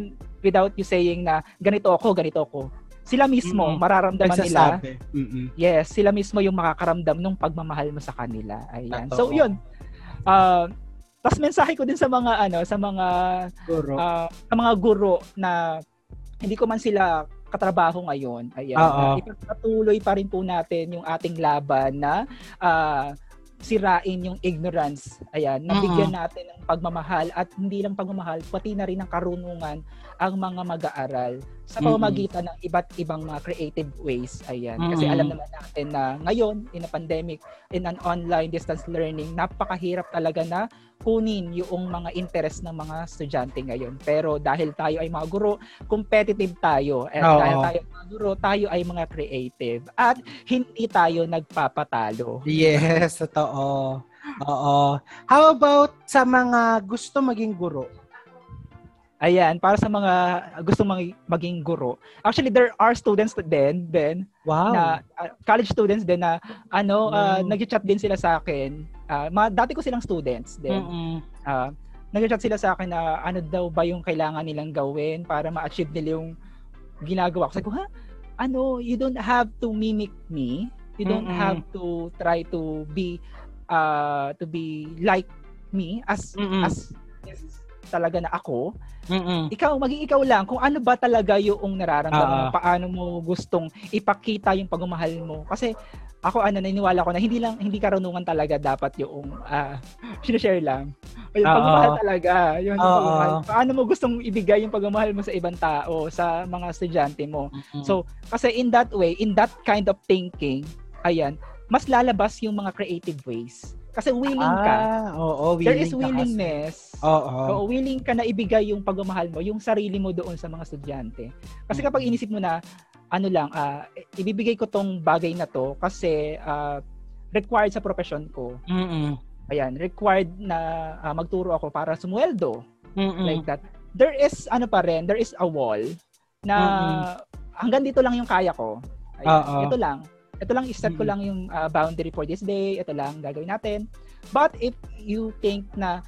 [0.46, 2.70] without you saying na ganito ako, ganito ako.
[3.10, 3.82] Sila mismo mm-hmm.
[3.82, 4.78] mararamdaman nila.
[5.18, 5.46] Mm-hmm.
[5.58, 8.70] Yes, sila mismo yung makakaramdam ng pagmamahal mo sa kanila.
[8.70, 9.10] Ayan.
[9.18, 9.58] So 'yun.
[10.30, 10.70] Uh,
[11.30, 13.08] tapos mensahe ko din sa mga ano, sa mga
[13.70, 13.94] guro.
[14.02, 15.78] Uh, sa mga guro na
[16.42, 17.22] hindi ko man sila
[17.54, 18.50] katrabaho ngayon.
[18.58, 19.22] Ayan.
[19.22, 22.26] Ipagpatuloy pa rin po natin yung ating laban na
[22.58, 23.14] uh,
[23.62, 25.22] sirain yung ignorance.
[25.38, 29.86] Ayan, nabigyan natin ng pagmamahal at hindi lang pagmamahal, pati na rin ng karunungan
[30.20, 31.40] ang mga mag-aaral
[31.70, 32.60] sa pamamagitan mm-hmm.
[32.60, 34.42] ng iba't ibang mga creative ways.
[34.50, 34.82] Ayan.
[34.82, 34.92] Mm-hmm.
[34.98, 37.40] Kasi alam naman natin na ngayon, in a pandemic,
[37.72, 40.62] in an online distance learning, napakahirap talaga na
[41.00, 43.96] kunin yung mga interest ng mga estudyante ngayon.
[44.02, 47.08] Pero dahil tayo ay mga guro, competitive tayo.
[47.08, 47.40] At Oo.
[47.40, 49.84] dahil tayo mga guro, tayo ay mga creative.
[49.94, 50.18] At
[50.50, 52.44] hindi tayo nagpapatalo.
[52.50, 54.02] Yes, totoo.
[54.44, 54.80] Oo.
[55.30, 57.88] How about sa mga gusto maging guro?
[59.20, 60.14] Ayan, para sa mga
[60.64, 62.00] gusto mag- maging guro.
[62.24, 64.72] Actually, there are students din, Ben, wow.
[64.72, 64.84] na
[65.20, 66.40] uh, college students din na
[66.72, 68.88] ano, uh, nag-chat din sila sa akin.
[69.12, 70.80] Uh, mga, dati ko silang students din.
[70.80, 71.16] Mm-hmm.
[71.44, 71.70] Uh,
[72.16, 76.16] nag-chat sila sa akin na ano daw ba yung kailangan nilang gawin para ma-achieve nila
[76.16, 76.40] yung
[77.04, 77.60] ginagawa ko.
[77.60, 77.92] Sabi ko, ha?
[78.40, 80.72] Ano, you don't have to mimic me.
[80.96, 81.44] You don't mm-hmm.
[81.44, 83.20] have to try to be
[83.70, 85.30] uh to be like
[85.72, 86.66] me as mm-hmm.
[86.66, 86.92] as
[87.90, 88.78] talaga na ako.
[89.10, 89.50] Mm-mm.
[89.50, 94.54] Ikaw, maging ikaw lang kung ano ba talaga yung nararamdaman mo, paano mo gustong ipakita
[94.54, 95.38] yung pagmamahal mo.
[95.50, 95.74] Kasi
[96.20, 99.80] ako ano naniniwala ko na hindi lang hindi karunungan talaga dapat yung uh,
[100.24, 100.92] share lang.
[101.32, 103.32] O yung pagmamahal talaga, yung pagmamahal.
[103.46, 107.50] Paano mo gustong ibigay yung pagmamahal mo sa ibang tao, sa mga estudyante mo.
[107.54, 107.84] Mm-hmm.
[107.86, 110.66] So, kasi in that way, in that kind of thinking,
[111.08, 113.79] ayan, mas lalabas yung mga creative ways.
[113.90, 114.76] Kasi willing ka.
[114.76, 116.94] Ah, oo, willing There is willingness.
[117.02, 117.36] Oo.
[117.50, 121.34] Oo, willing ka na ibigay yung pagmamahal mo, yung sarili mo doon sa mga estudyante.
[121.66, 122.62] Kasi kapag inisip mo na,
[123.10, 123.82] ano lang, uh,
[124.16, 126.78] ibibigay ko tong bagay na to kasi uh,
[127.34, 128.54] required sa profession ko.
[128.70, 129.18] Mm-mm.
[129.50, 132.62] Ayan, required na uh, magturo ako para sumweldo.
[132.94, 133.26] Mm-mm.
[133.26, 133.66] Like that.
[133.98, 135.82] There is, ano pa rin, there is a wall
[136.46, 137.02] na Mm-mm.
[137.58, 138.78] hanggang dito lang yung kaya ko.
[139.20, 140.06] Ayan, ito lang
[140.40, 142.80] ito lang, i-set ko lang yung uh, boundary for this day.
[142.80, 143.92] Ito lang gagawin natin.
[144.32, 146.02] But if you think na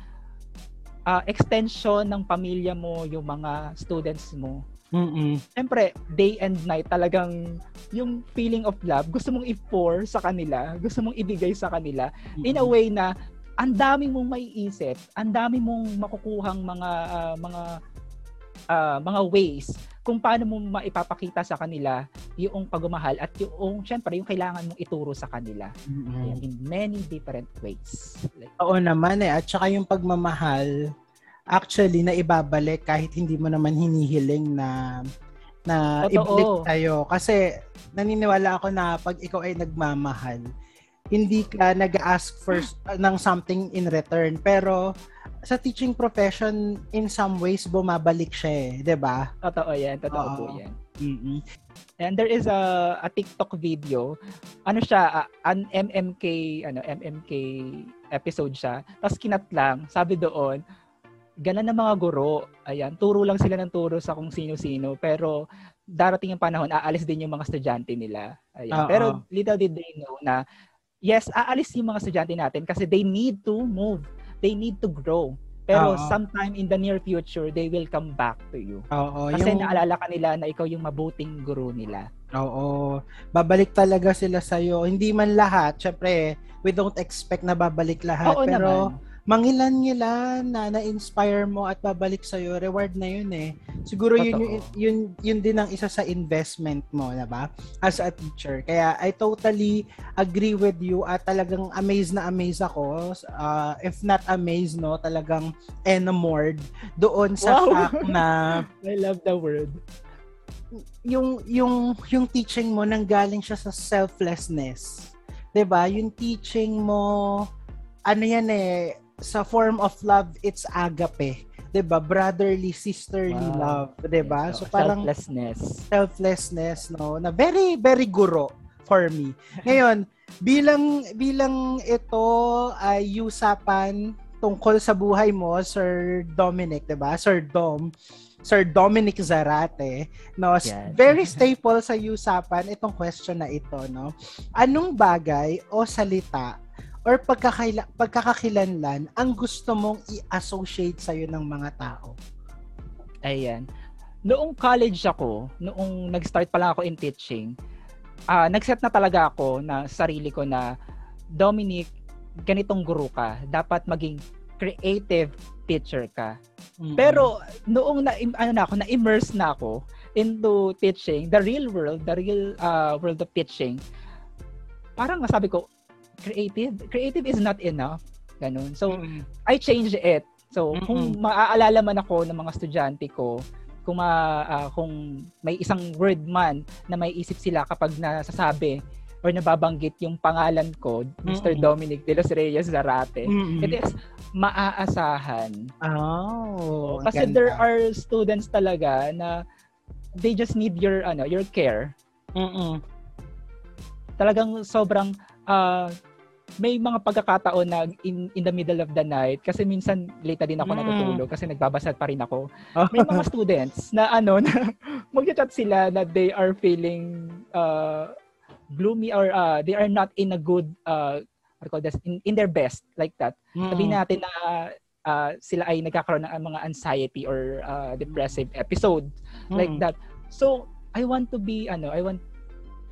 [1.04, 5.40] uh, extension ng pamilya mo, yung mga students mo, Mm-mm.
[5.56, 7.64] Siyempre, day and night talagang
[7.96, 12.44] yung feeling of love, gusto mong i-pour sa kanila, gusto mong ibigay sa kanila Mm-mm.
[12.44, 13.16] in a way na
[13.56, 17.62] ang dami mong maiisip, ang dami mong makukuhang mga uh, mga
[18.68, 19.72] uh, mga ways
[20.02, 25.14] kung paano mo maipapakita sa kanila yung pagmamahal at yung syempre yung kailangan mong ituro
[25.14, 26.42] sa kanila mm-hmm.
[26.42, 28.18] in many different ways.
[28.34, 30.90] Like, Oo naman eh at saka yung pagmamahal
[31.46, 35.02] actually na ibabalik kahit hindi mo naman hinihiling na
[35.62, 36.18] na Totoo.
[36.18, 37.54] ibalik tayo kasi
[37.94, 40.42] naniniwala ako na pag ikaw ay nagmamahal
[41.12, 44.98] hindi ka nag-ask first uh, ng something in return pero
[45.42, 48.72] sa teaching profession, in some ways, bumabalik siya eh.
[48.82, 48.86] ba?
[48.86, 49.18] Diba?
[49.42, 49.98] Totoo yan.
[49.98, 50.72] Totoo uh, po yan.
[51.02, 51.38] Mm-hmm.
[51.98, 52.62] And there is a,
[53.02, 54.22] a TikTok video.
[54.70, 56.26] Ano siya, uh, an MMK,
[56.70, 57.32] ano, MMK
[58.14, 58.86] episode siya.
[59.02, 60.62] Tapos kinat lang, sabi doon,
[61.42, 62.46] ganan ng mga guro.
[62.70, 64.94] Ayan, turo lang sila ng turo sa kung sino-sino.
[64.94, 65.50] Pero
[65.90, 68.38] darating yung panahon, aalis din yung mga estudyante nila.
[68.54, 68.78] Ayan.
[68.78, 68.90] Uh-oh.
[68.90, 70.46] Pero little did they know na,
[71.02, 74.06] yes, aalis yung mga estudyante natin kasi they need to move
[74.42, 75.38] they need to grow.
[75.70, 76.10] Pero Uh-oh.
[76.10, 78.82] sometime in the near future, they will come back to you.
[78.92, 79.62] Oo, Kasi yung...
[79.62, 82.10] naalala ka nila na ikaw yung mabuting guro nila.
[82.34, 83.00] Oo.
[83.32, 84.84] Babalik talaga sila sa'yo.
[84.84, 85.80] Hindi man lahat.
[85.80, 86.36] Syempre,
[86.66, 88.36] we don't expect na babalik lahat.
[88.36, 89.11] Oo pero naman.
[89.22, 93.54] Mangilan-ngilan na na-inspire mo at babalik sa'yo, reward na yun eh.
[93.86, 94.42] Siguro yun, Totoo.
[94.42, 97.50] yun, yun, yun din ang isa sa investment mo, na ba?
[97.80, 98.66] As a teacher.
[98.66, 99.86] Kaya I totally
[100.18, 103.14] agree with you at talagang amazed na amazed ako.
[103.30, 105.54] Uh, if not amazed, no, talagang
[105.86, 106.58] enamored
[106.98, 107.70] doon sa Wow.
[107.70, 108.24] fact na
[108.90, 109.70] I love the word.
[111.04, 115.12] yung yung yung teaching mo nanggaling siya sa selflessness.
[115.52, 115.84] 'Di ba?
[115.90, 117.44] Yung teaching mo
[118.02, 121.46] ano yan eh sa form of love it's agape.
[121.72, 122.04] 'Di ba?
[122.04, 123.56] Brotherly, sisterly Wow.
[123.56, 124.52] love, 'di ba?
[124.52, 125.60] Yes, So parang selflessness.
[125.88, 128.52] selflessness no na very very guro
[128.84, 129.32] for me.
[129.64, 130.04] Ngayon,
[130.44, 130.84] bilang
[131.16, 132.26] bilang ito
[132.76, 134.12] ay usapan
[134.42, 137.16] tungkol sa buhay mo, Sir Dominic, 'di ba?
[137.16, 137.94] Sir Dom,
[138.42, 140.58] Sir Dominic Zarate, no?
[140.58, 140.92] Yes.
[140.92, 144.12] Very staple sa usapan itong question na ito, no?
[144.52, 146.58] Anong bagay o salita
[147.02, 152.14] or pagkakaila, pagkakakilanlan ang gusto mong i-associate sa ng mga tao?
[153.26, 153.66] Ayan.
[154.22, 157.58] Noong college ako, noong nag-start pa lang ako in teaching,
[158.30, 160.78] ah nag-set na talaga ako na sarili ko na
[161.26, 161.90] Dominic,
[162.46, 163.42] ganitong guru ka.
[163.50, 164.22] Dapat maging
[164.62, 165.34] creative
[165.66, 166.38] teacher ka.
[166.78, 166.94] Mm-mm.
[166.94, 169.82] Pero noong na ano na ako, na-immerse na ako
[170.14, 173.82] into teaching, the real world, the real uh, world of teaching.
[174.94, 175.66] Parang nasabi ko,
[176.22, 178.02] creative, creative is not enough.
[178.38, 178.74] Ganun.
[178.74, 179.22] So, Mm-mm.
[179.46, 180.26] I changed it.
[180.52, 180.86] So, Mm-mm.
[180.86, 183.42] kung maaalala man ako ng mga estudyante ko,
[183.82, 188.78] kung ma, ah, kung may isang word man na may isip sila kapag nasasabi
[189.22, 191.54] or nababanggit yung pangalan ko, Mr.
[191.54, 191.62] Mm-mm.
[191.62, 193.62] Dominic De Los Reyes Zarate, Mm-mm.
[193.62, 193.90] it is
[194.34, 195.70] maaasahan.
[195.82, 197.34] Oh, Kasi ganda.
[197.38, 199.46] there are students talaga na
[200.18, 201.94] they just need your ano, your care.
[202.34, 202.82] Mm-mm.
[204.18, 205.14] Talagang sobrang
[205.46, 205.90] ah,
[206.60, 210.50] may mga pagkakataon na in, in the middle of the night kasi minsan late na
[210.50, 210.80] din ako Mm.
[210.82, 212.52] natutulog kasi nagbabasa pa rin ako.
[212.76, 212.88] Oh.
[212.92, 214.52] May mga students na ano na
[215.16, 218.12] mag-chat sila na they are feeling uh,
[218.76, 221.22] gloomy or uh, they are not in a good uh,
[221.70, 223.38] call this in, in their best like that.
[223.54, 224.32] Sabihin natin na
[225.06, 229.06] uh, sila ay nagkakaroon ng mga anxiety or uh, depressive episode
[229.54, 229.80] like Mm.
[229.80, 229.96] that.
[230.32, 232.20] So, I want to be ano, I want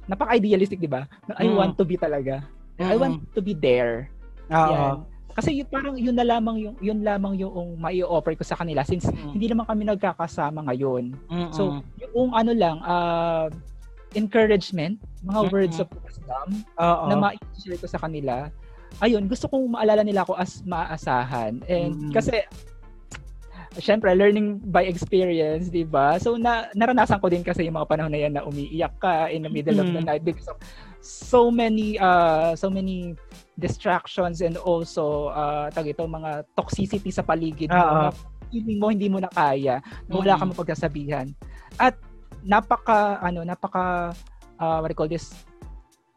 [0.05, 1.05] napaka-idealistic, 'di ba?
[1.37, 1.55] I Mm.
[1.57, 2.45] want to be talaga.
[2.79, 2.99] I Mm-mm.
[2.99, 4.07] want to be there.
[4.49, 4.71] Oo.
[4.71, 4.95] Yan.
[5.29, 9.07] Kasi yun, parang yun na lamang yung yun lamang yung mai-offer ko sa kanila since
[9.07, 9.35] Mm.
[9.35, 11.15] hindi naman kami nagkakasama ngayon.
[11.27, 11.51] Mm-mm.
[11.51, 11.79] So,
[12.11, 13.47] yung ano lang uh,
[14.15, 15.53] encouragement, mga Mm-mm.
[15.53, 17.05] words of wisdom Oo.
[17.07, 18.49] na ma-share ko sa kanila.
[18.99, 21.61] Ayun, gusto kong maalala nila ako as maaasahan.
[21.69, 22.11] And Mm.
[22.11, 22.41] kasi
[23.77, 26.17] syempre learning by experience, 'di ba?
[26.17, 29.45] So na naranasan ko din kasi yung mga panahon na yan na umiiyak ka in
[29.45, 30.09] the middle of the Mm.
[30.09, 30.57] night because of
[31.05, 33.13] so many uh so many
[33.61, 38.09] distractions and also uh tag ito mga toxicity sa paligid mo.
[38.49, 39.77] Feeling mo hindi mo na kaya,
[40.09, 40.39] wala Mm.
[40.41, 41.27] kang mapagsasabihan.
[41.77, 41.93] At
[42.41, 44.17] napaka ano, napaka
[44.57, 45.29] uh, what do you call this?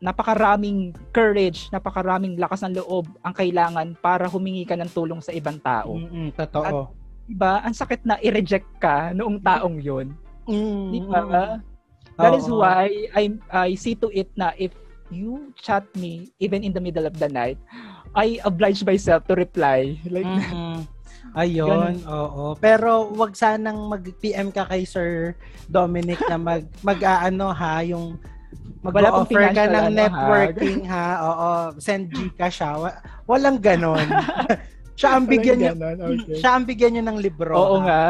[0.03, 5.61] Napakaraming courage, napakaraming lakas ng loob ang kailangan para humingi ka ng tulong sa ibang
[5.62, 5.94] tao.
[5.94, 6.34] Mm-mm.
[6.34, 7.01] Totoo.
[7.25, 7.62] Diba?
[7.62, 10.12] Ang sakit na i-reject ka noong taong yun.
[10.45, 11.20] Mm, Di ba?
[11.23, 11.62] mm.
[12.14, 14.70] That is why I I see to it na if
[15.09, 17.57] you chat me even in the middle of the night,
[18.12, 19.97] I oblige myself to reply.
[20.05, 20.85] Like Mm-mm.
[21.33, 22.53] Ayun, oo.
[22.61, 25.33] Pero wag sanang mag-PM ka kay Sir
[25.64, 28.20] Dominic na mag mag-aano ha, yung
[28.85, 29.89] mag-offer ka ng ano, ha?
[29.97, 31.07] networking ha.
[31.23, 31.51] Oo,
[31.81, 32.77] send Gcash ha.
[32.77, 34.05] Wa- Walang ganon.
[34.93, 36.36] siya ang bigyan niyo okay.
[36.38, 37.57] siya ang bigyan niyo ng libro.
[37.57, 37.86] Oo ha?
[37.88, 38.03] nga.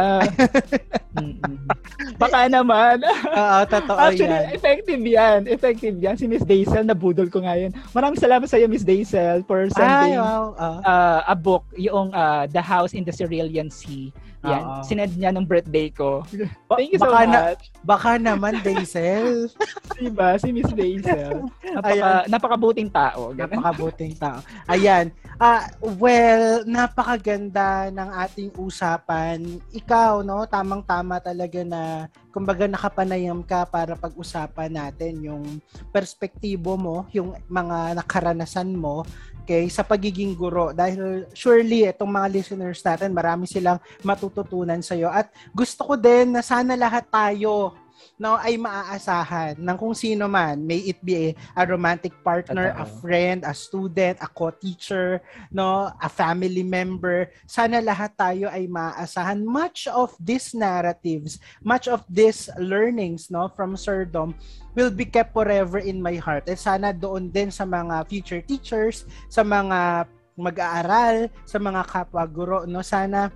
[2.23, 3.03] Baka naman.
[3.07, 4.55] Oo, totoo Actually, yan.
[4.57, 5.39] effective yan.
[5.47, 6.15] Effective yan.
[6.19, 7.71] Si Miss Daisel, nabudol ko nga yun.
[7.95, 10.55] Maraming salamat sa iyo, Miss Daisel, for Ay, sending wow.
[10.59, 10.79] ah.
[10.83, 14.11] uh, a book, yung uh, The House in the Cerulean Sea.
[14.43, 14.63] Yan.
[14.63, 14.83] Oo.
[14.83, 16.27] Sinend niya nung birthday ko.
[16.67, 17.63] Ba- Thank you so baka na- much.
[17.83, 19.47] Baka naman, Daisel.
[20.03, 20.35] Diba?
[20.37, 21.47] Si Miss Daisel.
[21.63, 22.23] Napaka, Ayan.
[22.27, 23.31] napakabuting tao.
[23.31, 23.47] Ganun.
[23.55, 24.39] Napakabuting tao.
[24.67, 25.15] Ayan.
[25.37, 29.43] Ah, well, napakaganda ng ating usapan.
[29.71, 31.83] Ikaw, no, tamang-tama talaga na
[32.31, 35.45] kumbaga nakapanayam ka para pag-usapan natin yung
[35.91, 39.03] perspektibo mo, yung mga nakaranasan mo
[39.43, 40.71] okay, sa pagiging guro.
[40.71, 46.33] Dahil surely itong mga listeners natin marami silang matututunan sa iyo at gusto ko din
[46.33, 47.75] na sana lahat tayo
[48.21, 50.61] no ay maaasahan ng kung sino man.
[50.63, 51.27] May it be a,
[51.59, 52.83] a romantic partner Totoo.
[52.83, 57.33] a friend a student a co-teacher no a family member.
[57.49, 59.43] Sana lahat tayo ay maaasahan.
[59.43, 64.37] Much of these narratives much of these learnings no from Sir Dom
[64.73, 66.49] will be kept forever in my heart.
[66.49, 72.65] At sana doon din sa mga future teachers sa mga mag-aaral sa mga kapwa guro
[72.65, 73.29] no sana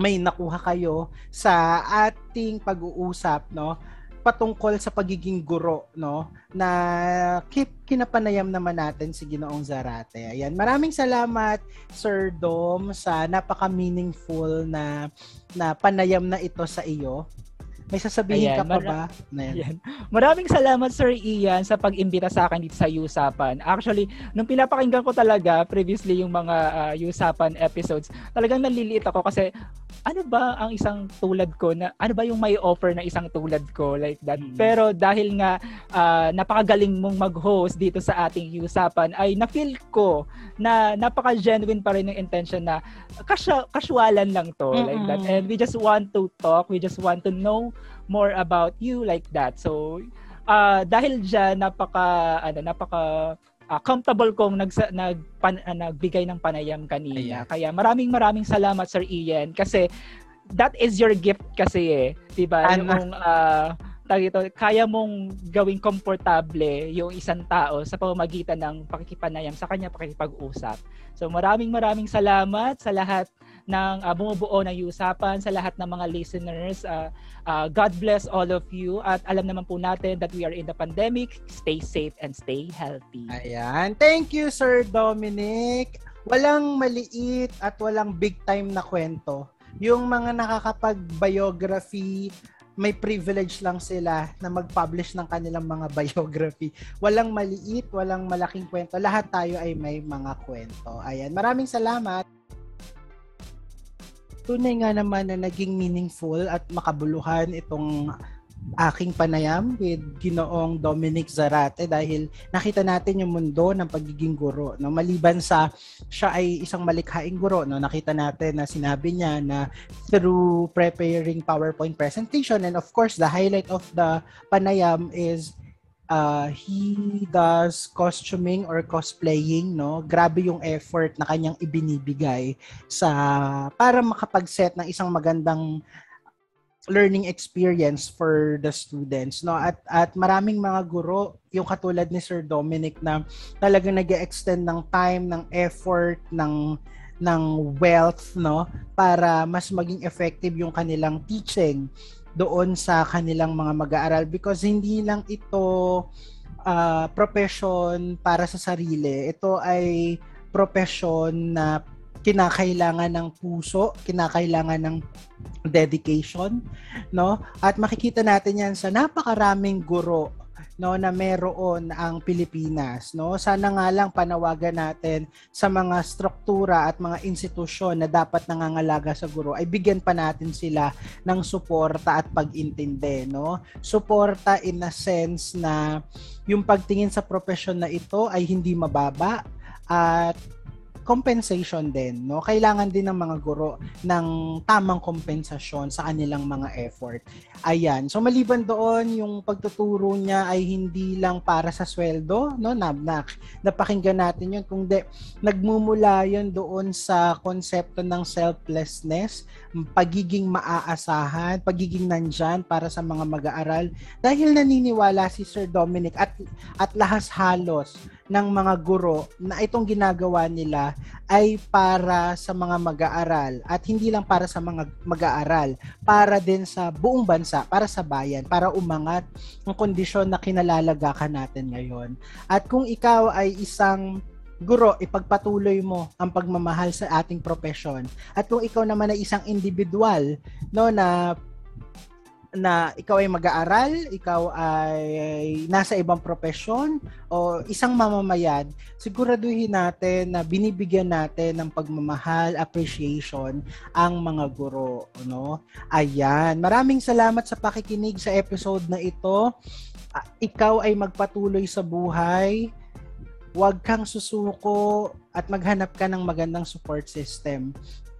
[0.00, 3.76] may nakuha kayo sa ating pag-uusap no
[4.22, 6.70] patungkol sa pagiging guro no na
[7.50, 10.30] keep kinapanayam naman natin si Ginoong Zarate.
[10.32, 11.60] Ayan, maraming salamat
[11.90, 15.10] Sir Dom sa napaka-meaningful na
[15.52, 17.26] na panayam na ito sa iyo.
[17.92, 19.00] May sasabihin Ayan, ka pa mara- ba?
[19.36, 19.54] Ayan.
[19.60, 19.74] Yan.
[20.08, 23.60] Maraming salamat Sir Ian sa pag-imbita sa akin dito sa Usapan.
[23.60, 29.52] Actually, nung pinapakinggan ko talaga previously yung mga ah, Usapan episodes, talagang naliliit ako kasi
[30.02, 33.60] ano ba ang isang tulad ko na ano ba yung may offer na isang tulad
[33.76, 34.40] ko like that.
[34.40, 34.56] Mm.
[34.56, 35.60] Pero dahil nga
[35.92, 40.24] ah, napakagaling mong mag-host dito sa ating Usapan ay na-feel ko
[40.56, 42.80] na napaka-genuine pa rin yung intention na
[43.28, 45.20] kasya, casualan lang to like that.
[45.28, 47.70] And we just want to talk, we just want to know
[48.12, 49.56] more about you like that.
[49.56, 50.04] So
[50.44, 53.02] uh, dahil diyan napaka ano napaka
[53.72, 57.16] ah, comfortable kong nag nag ah, nagbigay ng panayam kanina.
[57.16, 57.44] Ayan.
[57.48, 59.88] Kaya maraming maraming salamat Sir Ian kasi
[60.52, 62.68] that is your gift kasi eh, 'di ba?
[62.68, 62.92] Ano?
[62.92, 63.72] Yung ah,
[64.04, 69.88] tawag ito, kaya mong gawing komportable yung isang tao sa pamamagitan ng pakikipanayam sa kanya
[69.88, 70.76] pakikipag-usap.
[71.16, 73.30] So maraming maraming salamat sa lahat
[73.66, 76.82] ng ah, bumubuo ng usapan, sa lahat ng mga listeners.
[76.86, 77.10] Ah,
[77.46, 80.66] ah, God bless all of you at alam naman po natin that we are in
[80.66, 81.42] the pandemic.
[81.46, 83.26] Stay safe and stay healthy.
[83.30, 83.94] Ayan.
[83.98, 86.02] Thank you, Sir Dominic.
[86.26, 89.50] Walang maliit at walang big time na kwento.
[89.82, 92.30] Yung mga nakakapag-biography,
[92.72, 96.72] may privilege lang sila na mag-publish ng kanilang mga biography.
[97.02, 98.96] Walang maliit, walang malaking kwento.
[98.96, 101.02] Lahat tayo ay may mga kwento.
[101.04, 101.34] Ayan.
[101.34, 102.24] Maraming salamat.
[104.42, 108.10] Tunay nga naman na naging meaningful at makabuluhan itong
[108.78, 114.88] aking panayam with Ginoong Dominic Zarate dahil nakita natin yung mundo ng pagiging guro no?
[114.88, 115.68] Maliban sa
[116.08, 117.76] siya ay isang malikhaing guro no?
[117.76, 119.68] Nakita natin na sinabi niya na
[120.08, 125.52] through preparing PowerPoint presentation and of course the highlight of the panayam is
[126.08, 130.02] uh, he does costuming or cosplaying no?
[130.02, 132.56] Grabe yung effort na kanyang ibinibigay
[132.90, 133.10] sa
[133.76, 135.82] para makapag-set ng isang magandang
[136.90, 139.54] learning experience for the students no?
[139.54, 143.22] At at maraming mga guro yung katulad ni Sir Dominic na
[143.62, 146.74] talagang nag-extend ng time ng effort ng
[147.22, 147.42] ng
[147.78, 148.66] wealth no?
[148.98, 151.86] Para mas maging effective yung kanilang teaching
[152.32, 156.06] doon sa kanilang mga mag-aaral because hindi lang ito
[156.64, 160.16] ah, profession para sa sarili ito ay
[160.52, 161.80] profession na
[162.22, 164.96] kinakailangan ng puso, kinakailangan ng
[165.66, 166.62] dedication,
[167.10, 167.42] no?
[167.58, 170.30] At makikita natin 'yan sa napakaraming guro
[170.78, 173.36] no na meron ang Pilipinas no?
[173.36, 179.28] Sana nga lang panawagan natin sa mga struktura at mga institusyon na dapat nangangalaga sa
[179.28, 180.90] guro ay bigyan pa natin sila
[181.22, 183.62] ng suporta at pag-intindi no?
[183.82, 186.00] Suporta in a sense na
[186.46, 189.46] yung pagtingin sa profesyon na ito ay hindi mababa
[189.86, 190.38] at
[191.02, 192.40] compensation din no?
[192.42, 194.26] Kailangan din ng mga guro ng
[194.66, 197.22] tamang kompensasyon sa kanilang mga effort.
[197.66, 198.06] Ayan.
[198.06, 202.72] So maliban doon yung pagtuturo niya ay hindi lang para sa sweldo no?
[202.72, 203.26] Na, na
[203.60, 204.64] napakinggan natin yun.
[204.64, 205.04] Kung de
[205.42, 209.44] nagmumula yun doon sa konsepto ng selflessness
[209.92, 213.86] pagiging maaasahan pagiging nandyan para sa mga mag-aaral.
[214.22, 216.34] Dahil naniniwala si Sir Dominic at
[216.78, 217.96] at lahas halos
[218.32, 220.91] ng mga guro na itong ginagawa nila
[221.26, 226.92] ay para sa mga mag-aaral at hindi lang para sa mga mag-aaral, para din sa
[226.92, 229.24] buong bansa, para sa bayan, para umangat
[229.64, 232.14] ang kondisyon na kinalalagakan natin ngayon.
[232.46, 234.20] At kung ikaw ay isang
[234.62, 238.06] guro, ipagpatuloy mo ang pagmamahal sa ating profesyon.
[238.32, 240.38] At kung ikaw naman ay isang individual,
[240.70, 241.34] no, na
[242.52, 247.00] na ikaw ay mag-aaral, ikaw ay nasa ibang profesyon
[247.32, 248.68] o isang mamamayan,
[249.00, 253.64] siguraduhin natin na binibigyan natin ng pagmamahal, appreciation
[253.96, 255.64] ang mga guro, no?
[255.88, 259.56] Ayan, maraming salamat sa pakikinig sa episode na ito.
[260.12, 262.68] Ah, Ikaw ay magpatuloy sa buhay.
[263.56, 267.72] Huwag kang susuko at maghanap ka ng magandang support system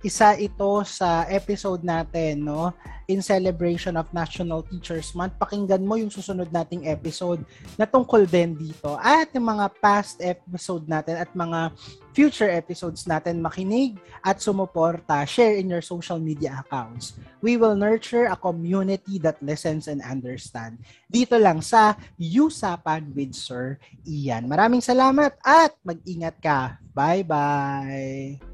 [0.02, 2.74] isa ito sa episode natin, no?
[3.06, 5.38] In celebration of National Teachers Month.
[5.38, 7.42] Pakinggan mo yung susunod nating episode
[7.78, 8.98] na tungkol din dito.
[8.98, 11.70] At yung mga past episode natin at mga
[12.14, 15.22] future episodes natin makinig at sumuporta.
[15.22, 17.18] Share in your social media accounts.
[17.38, 20.82] We will nurture a community that listens and understand.
[21.06, 24.50] Dito lang sa Usapan with Sir Ian.
[24.50, 26.78] Maraming salamat at mag-ingat ka.
[26.90, 28.51] Bye-bye!